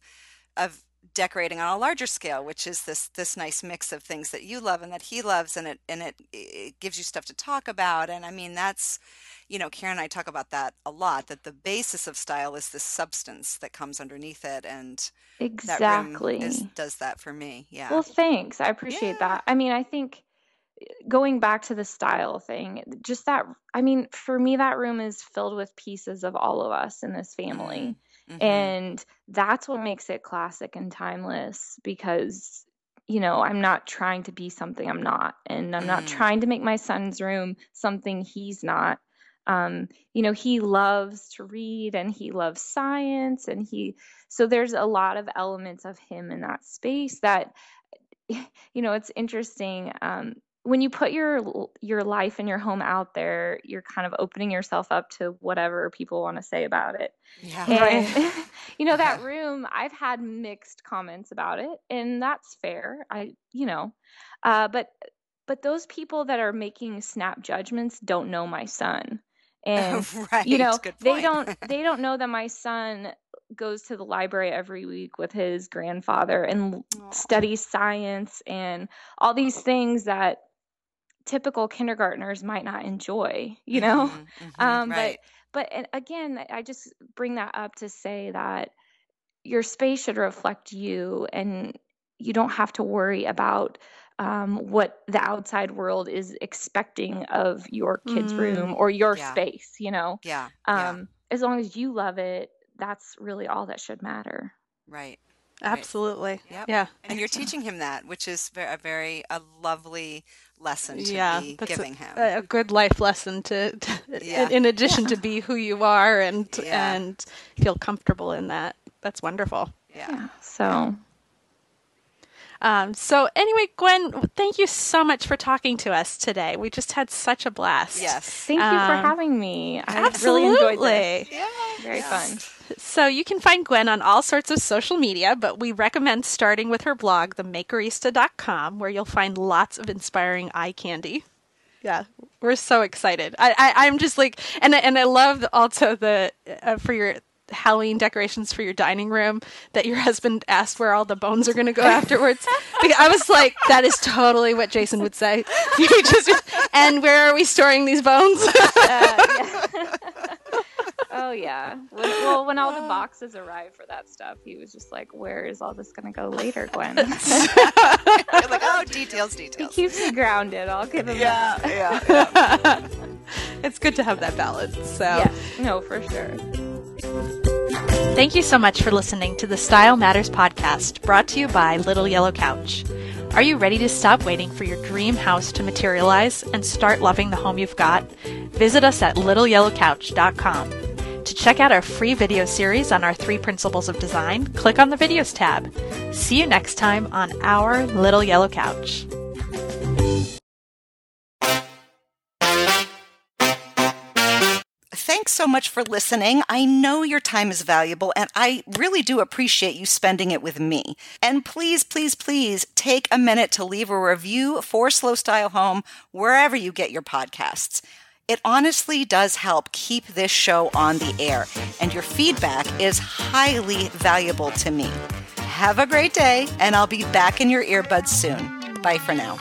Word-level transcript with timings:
of 0.58 0.84
decorating 1.14 1.60
on 1.60 1.74
a 1.74 1.78
larger 1.78 2.08
scale, 2.08 2.44
which 2.44 2.68
is 2.68 2.84
this 2.84 3.08
this 3.10 3.38
nice 3.38 3.64
mix 3.64 3.92
of 3.92 4.04
things 4.04 4.32
that 4.32 4.44
you 4.44 4.60
love 4.60 4.82
and 4.82 4.92
that 4.92 5.04
he 5.04 5.22
loves, 5.22 5.56
and 5.56 5.68
it 5.68 5.80
and 5.88 6.02
it, 6.02 6.16
it 6.34 6.80
gives 6.80 6.98
you 6.98 7.04
stuff 7.04 7.26
to 7.26 7.34
talk 7.34 7.68
about. 7.68 8.10
And 8.10 8.26
I 8.26 8.32
mean, 8.32 8.54
that's 8.54 9.00
you 9.48 9.60
know, 9.60 9.70
Karen 9.70 9.98
and 9.98 10.02
I 10.02 10.08
talk 10.08 10.28
about 10.28 10.50
that 10.52 10.74
a 10.86 10.92
lot. 10.92 11.28
That 11.28 11.44
the 11.44 11.52
basis 11.52 12.08
of 12.08 12.18
style 12.18 12.56
is 12.56 12.70
this 12.70 12.84
substance 12.84 13.58
that 13.58 13.74
comes 13.74 14.00
underneath 14.00 14.44
it, 14.44 14.66
and 14.66 15.10
exactly 15.40 16.40
that 16.40 16.46
is, 16.46 16.62
does 16.76 16.96
that 16.98 17.20
for 17.20 17.34
me. 17.34 17.68
Yeah. 17.70 17.92
Well, 17.92 18.04
thanks. 18.04 18.60
I 18.60 18.68
appreciate 18.68 19.18
yeah. 19.20 19.28
that. 19.28 19.44
I 19.48 19.56
mean, 19.56 19.72
I 19.72 19.84
think 19.84 20.24
going 21.08 21.40
back 21.40 21.64
to 21.64 21.76
the 21.76 21.86
style 21.86 22.40
thing, 22.40 23.00
just 23.06 23.28
that. 23.28 23.46
I 23.74 23.82
mean, 23.82 24.08
for 24.12 24.38
me, 24.38 24.58
that 24.58 24.78
room 24.78 25.00
is 25.00 25.22
filled 25.22 25.56
with 25.56 25.76
pieces 25.76 26.24
of 26.24 26.36
all 26.36 26.62
of 26.62 26.72
us 26.72 27.04
in 27.04 27.14
this 27.14 27.36
family. 27.36 27.78
Mm-hmm 27.78 27.92
Mm-hmm. 28.30 28.44
And 28.44 29.06
that's 29.28 29.68
what 29.68 29.84
makes 29.84 30.10
it 30.10 30.24
classic 30.24 30.76
and 30.76 30.92
timeless 30.92 31.78
because, 31.84 32.66
you 33.08 33.20
know, 33.20 33.42
I'm 33.42 33.62
not 33.62 33.86
trying 33.86 34.24
to 34.24 34.32
be 34.32 34.50
something 34.50 34.90
I'm 34.90 35.04
not. 35.04 35.36
And 35.46 35.76
I'm 35.76 35.84
mm. 35.84 35.88
not 35.88 36.08
trying 36.08 36.42
to 36.42 36.48
make 36.48 36.64
my 36.64 36.78
son's 36.78 37.22
room 37.22 37.56
something 37.74 38.22
he's 38.22 38.64
not. 38.64 39.00
Um, 39.48 39.90
you 40.14 40.24
know, 40.24 40.32
he 40.32 40.60
loves 40.60 41.30
to 41.36 41.44
read 41.44 41.94
and 41.94 42.12
he 42.12 42.32
loves 42.32 42.62
science. 42.62 43.48
And 43.48 43.64
he, 43.64 43.96
so 44.28 44.48
there's 44.48 44.74
a 44.74 44.86
lot 44.86 45.18
of 45.18 45.30
elements 45.36 45.86
of 45.86 46.00
him 46.00 46.32
in 46.32 46.42
that 46.42 46.66
space 46.66 47.20
that, 47.20 47.54
you 48.28 48.82
know, 48.82 48.94
it's 48.94 49.12
interesting. 49.16 49.92
Um, 50.02 50.34
when 50.66 50.82
you 50.82 50.90
put 50.90 51.12
your 51.12 51.70
your 51.80 52.04
life 52.04 52.40
and 52.40 52.50
your 52.50 52.58
home 52.58 52.82
out 52.82 53.14
there, 53.14 53.60
you're 53.64 53.84
kind 53.84 54.08
of 54.08 54.16
opening 54.18 54.50
yourself 54.50 54.88
up 54.90 55.12
to 55.12 55.38
whatever 55.40 55.92
people 55.92 56.24
want 56.24 56.38
to 56.38 56.44
say 56.44 56.64
about 56.64 57.00
it. 57.00 57.12
Yeah. 57.42 57.66
And, 57.70 58.16
right. 58.16 58.34
you 58.80 58.86
know, 58.86 58.98
that 58.98 59.22
room, 59.22 59.68
I've 59.72 59.92
had 59.92 60.22
mixed 60.22 60.84
comments 60.84 61.32
about 61.32 61.60
it, 61.60 61.78
and 61.92 62.20
that's 62.20 62.56
fair. 62.64 63.06
I, 63.12 63.34
you 63.54 63.68
know, 63.68 63.94
uh, 64.42 64.68
but 64.68 64.90
but 65.48 65.62
those 65.62 65.86
people 65.86 66.26
that 66.26 66.40
are 66.40 66.52
making 66.52 67.02
snap 67.02 67.44
judgments 67.44 68.00
don't 68.00 68.32
know 68.32 68.48
my 68.48 68.66
son, 68.66 69.20
and 69.68 70.04
right. 70.32 70.48
you 70.48 70.58
know, 70.58 70.80
they 71.00 71.22
don't 71.22 71.48
they 71.68 71.84
don't 71.84 72.00
know 72.00 72.18
that 72.18 72.30
my 72.30 72.48
son 72.48 73.10
goes 73.56 73.84
to 73.84 73.98
the 73.98 74.04
library 74.04 74.50
every 74.50 74.88
week 74.88 75.20
with 75.20 75.32
his 75.32 75.68
grandfather 75.68 76.44
and 76.44 76.84
Aww. 76.96 77.14
studies 77.14 77.64
science 77.64 78.42
and 78.48 78.90
all 79.20 79.36
these 79.36 79.62
things 79.62 80.06
that 80.06 80.40
typical 81.26 81.68
kindergartners 81.68 82.44
might 82.44 82.64
not 82.64 82.86
enjoy, 82.86 83.58
you 83.66 83.82
know? 83.82 84.08
Mm-hmm, 84.08 84.20
mm-hmm, 84.46 84.62
um, 84.62 84.92
right. 84.92 85.18
But, 85.52 85.70
but 85.72 85.90
again, 85.94 86.40
I 86.50 86.62
just 86.62 86.94
bring 87.16 87.36
that 87.36 87.52
up 87.54 87.76
to 87.76 87.90
say 87.90 88.32
that 88.32 88.70
your 89.44 89.64
space 89.64 90.04
should 90.04 90.18
reflect 90.18 90.72
you 90.72 91.28
and 91.32 91.78
you 92.18 92.34
don't 92.34 92.50
have 92.50 92.74
to 92.74 92.84
worry 92.84 93.26
about 93.26 93.78
um, 94.18 94.58
what 94.70 95.02
the 95.08 95.20
outside 95.20 95.72
world 95.72 96.08
is 96.08 96.36
expecting 96.42 97.26
of 97.26 97.66
your 97.70 98.02
kid's 98.08 98.34
mm. 98.34 98.38
room 98.38 98.76
or 98.78 98.90
your 98.90 99.18
yeah. 99.18 99.32
space, 99.32 99.76
you 99.80 99.92
know? 99.92 100.20
Yeah. 100.24 100.48
Um, 100.66 100.78
yeah. 100.78 101.04
As 101.32 101.42
long 101.42 101.60
as 101.60 101.76
you 101.76 101.94
love 101.94 102.18
it, 102.18 102.50
that's 102.78 103.16
really 103.20 103.48
all 103.48 103.66
that 103.68 103.80
should 103.80 104.02
matter. 104.02 104.54
Right. 104.88 105.20
Absolutely. 105.62 106.42
Yep. 106.50 106.66
Yeah. 106.68 106.88
And 107.04 107.20
you're 107.20 107.28
teaching 107.28 107.62
him 107.62 107.80
that, 107.80 108.06
which 108.06 108.28
is 108.28 108.52
a 108.56 108.78
very 108.78 109.24
a 109.30 109.42
lovely 109.62 110.24
lesson 110.60 111.04
to 111.04 111.14
yeah, 111.14 111.40
be 111.40 111.58
giving 111.66 111.94
a, 111.94 111.96
him. 111.96 112.18
A 112.18 112.42
good 112.42 112.72
life 112.72 113.00
lesson 113.00 113.44
to, 113.44 113.76
to 113.76 114.00
yeah. 114.22 114.50
in 114.50 114.66
addition 114.66 115.04
yeah. 115.04 115.10
to 115.10 115.18
be 115.18 115.40
who 115.40 115.56
you 115.56 115.84
are 115.84 116.20
and 116.20 116.48
and 116.66 117.24
feel 117.58 117.76
comfortable 117.76 118.32
in 118.32 118.48
that. 118.48 118.76
That's 119.02 119.22
wonderful. 119.22 119.72
Yeah. 119.94 120.28
So 120.42 120.96
um, 122.62 122.94
so 122.94 123.30
anyway, 123.36 123.68
Gwen, 123.78 124.12
thank 124.36 124.58
you 124.58 124.68
so 124.68 125.04
much 125.04 125.28
for 125.28 125.38
talking 125.38 125.78
to 125.78 125.94
us 125.94 126.18
today. 126.18 126.56
We 126.56 126.70
just 126.70 126.94
had 126.94 127.10
such 127.10 127.46
a 127.46 127.52
blast. 127.52 128.02
Yes. 128.02 128.28
Thank 128.28 128.62
um, 128.62 128.74
you 128.74 128.80
for 128.80 128.94
um, 128.94 129.04
having 129.04 129.40
me. 129.40 129.80
I 129.80 130.06
absolutely. 130.06 130.50
really 130.50 130.74
enjoyed 130.74 130.88
this. 130.88 131.28
Yeah. 131.32 131.48
Very 131.82 132.02
fun. 132.02 132.38
So 132.78 133.08
you 133.08 133.24
can 133.24 133.40
find 133.40 133.66
Gwen 133.66 133.88
on 133.88 134.02
all 134.02 134.22
sorts 134.22 134.52
of 134.52 134.60
social 134.60 134.98
media, 134.98 135.36
but 135.36 135.60
we 135.60 135.72
recommend 135.72 136.26
starting 136.26 136.70
with 136.70 136.82
her 136.82 136.96
blog, 136.96 137.36
themakerista.com, 137.36 138.80
where 138.80 138.90
you'll 138.90 139.06
find 139.06 139.38
lots 139.38 139.78
of 139.78 139.90
inspiring 139.90 140.52
eye 140.54 140.72
candy. 140.72 141.24
Yeah, 141.82 142.06
we're 142.42 142.56
so 142.56 142.82
excited. 142.82 143.36
I, 143.38 143.74
I 143.76 143.86
am 143.86 144.00
just 144.00 144.18
like, 144.18 144.40
and 144.62 144.74
and 144.74 144.98
I 144.98 145.04
love 145.04 145.46
also 145.54 145.96
the 145.96 146.32
uh, 146.64 146.78
for 146.78 146.94
your 146.94 147.18
Halloween 147.52 147.98
decorations 147.98 148.52
for 148.52 148.64
your 148.64 148.74
dining 148.74 149.10
room 149.10 149.42
that 149.74 149.86
your 149.86 149.98
husband 149.98 150.44
asked 150.48 150.80
where 150.80 150.94
all 150.94 151.06
the 151.06 151.16
bones 151.16 151.48
are 151.48 151.54
going 151.54 151.68
to 151.68 151.74
go 151.74 151.84
afterwards. 151.84 152.46
because 152.82 152.96
I 152.98 153.08
was 153.08 153.30
like, 153.30 153.56
that 153.68 153.84
is 153.84 153.98
totally 153.98 154.54
what 154.54 154.70
Jason 154.70 155.02
would 155.02 155.16
say. 155.16 155.44
just, 155.78 156.30
and 156.74 157.04
where 157.04 157.30
are 157.30 157.36
we 157.36 157.44
storing 157.44 157.86
these 157.86 158.02
bones? 158.02 158.42
uh, 158.42 158.58
yeah. 158.88 159.96
Oh 161.18 161.32
yeah. 161.32 161.76
When, 161.92 162.10
well, 162.10 162.46
when 162.46 162.60
all 162.60 162.74
the 162.74 162.88
boxes 162.88 163.36
arrived 163.36 163.76
for 163.76 163.86
that 163.88 164.10
stuff, 164.10 164.38
he 164.44 164.58
was 164.58 164.74
just 164.74 164.92
like, 164.92 165.14
"Where 165.14 165.46
is 165.46 165.62
all 165.62 165.74
this 165.74 165.94
going 165.94 166.12
to 166.12 166.20
go 166.20 166.28
later, 166.28 166.68
Gwen?" 166.74 166.96
like, 166.98 167.08
oh, 168.62 168.84
details, 168.86 169.34
details. 169.34 169.74
He 169.74 169.84
keeps 169.84 169.98
me 169.98 170.12
grounded. 170.12 170.68
I'll 170.68 170.86
give 170.86 171.08
him 171.08 171.18
yeah, 171.18 171.58
that. 171.58 172.06
Yeah, 172.10 172.60
yeah. 172.66 172.88
it's 173.64 173.80
good 173.80 173.96
to 173.96 174.04
have 174.04 174.20
that 174.20 174.36
balance. 174.36 174.76
So, 174.90 175.06
yeah, 175.06 175.34
no, 175.60 175.80
for 175.80 176.02
sure. 176.10 176.36
Thank 178.16 178.36
you 178.36 178.42
so 178.42 178.58
much 178.58 178.82
for 178.82 178.92
listening 178.92 179.38
to 179.38 179.48
the 179.48 179.58
Style 179.58 179.96
Matters 179.96 180.30
podcast, 180.30 181.02
brought 181.02 181.30
to 181.30 181.40
you 181.40 181.48
by 181.48 181.78
Little 181.78 182.10
Yellow 182.10 182.34
Couch. 182.34 182.84
Are 183.32 183.42
you 183.42 183.58
ready 183.58 183.78
to 183.80 183.90
stop 183.90 184.24
waiting 184.26 184.50
for 184.50 184.64
your 184.66 184.82
dream 184.86 185.16
house 185.16 185.52
to 185.54 185.64
materialize 185.64 186.44
and 186.44 186.66
start 186.66 187.02
loving 187.02 187.30
the 187.30 187.36
home 187.38 187.58
you've 187.58 187.76
got? 187.76 188.10
Visit 188.52 188.84
us 188.84 189.02
at 189.02 189.16
littleyellowcouch.com. 189.16 190.85
To 191.26 191.34
check 191.34 191.60
out 191.60 191.72
our 191.72 191.82
free 191.82 192.14
video 192.14 192.46
series 192.46 192.92
on 192.92 193.04
our 193.04 193.14
three 193.14 193.40
principles 193.40 193.90
of 193.90 193.98
design, 193.98 194.46
click 194.54 194.78
on 194.78 194.92
the 194.92 194.96
videos 194.96 195.34
tab. 195.36 195.74
See 196.14 196.40
you 196.40 196.46
next 196.46 196.76
time 196.76 197.08
on 197.12 197.32
our 197.42 197.88
Little 197.88 198.24
Yellow 198.24 198.48
Couch. 198.48 199.08
Thanks 204.92 205.32
so 205.32 205.48
much 205.48 205.70
for 205.70 205.82
listening. 205.84 206.44
I 206.48 206.66
know 206.66 207.02
your 207.02 207.20
time 207.20 207.50
is 207.50 207.64
valuable 207.64 208.14
and 208.16 208.30
I 208.36 208.64
really 208.78 209.02
do 209.02 209.20
appreciate 209.20 209.76
you 209.76 209.88
spending 209.88 210.30
it 210.30 210.44
with 210.44 210.60
me. 210.60 210.96
And 211.24 211.44
please, 211.44 211.84
please, 211.84 212.14
please 212.14 212.68
take 212.76 213.08
a 213.10 213.18
minute 213.18 213.52
to 213.54 213.66
leave 213.66 213.90
a 213.90 214.00
review 214.00 214.62
for 214.62 214.92
Slow 214.92 215.16
Style 215.16 215.50
Home 215.50 215.84
wherever 216.12 216.56
you 216.56 216.72
get 216.72 216.92
your 216.92 217.02
podcasts. 217.02 217.82
It 218.28 218.42
honestly 218.44 219.06
does 219.06 219.36
help 219.36 219.72
keep 219.72 220.08
this 220.08 220.32
show 220.32 220.72
on 220.74 220.98
the 220.98 221.16
air, 221.20 221.46
and 221.80 221.94
your 221.94 222.02
feedback 222.02 222.66
is 222.82 222.98
highly 222.98 223.90
valuable 223.90 224.50
to 224.52 224.72
me. 224.72 224.90
Have 225.38 225.78
a 225.78 225.86
great 225.86 226.14
day, 226.14 226.48
and 226.60 226.76
I'll 226.76 226.88
be 226.88 227.04
back 227.04 227.40
in 227.40 227.52
your 227.52 227.64
earbuds 227.64 228.08
soon. 228.08 228.82
Bye 228.82 228.98
for 228.98 229.14
now. 229.14 229.38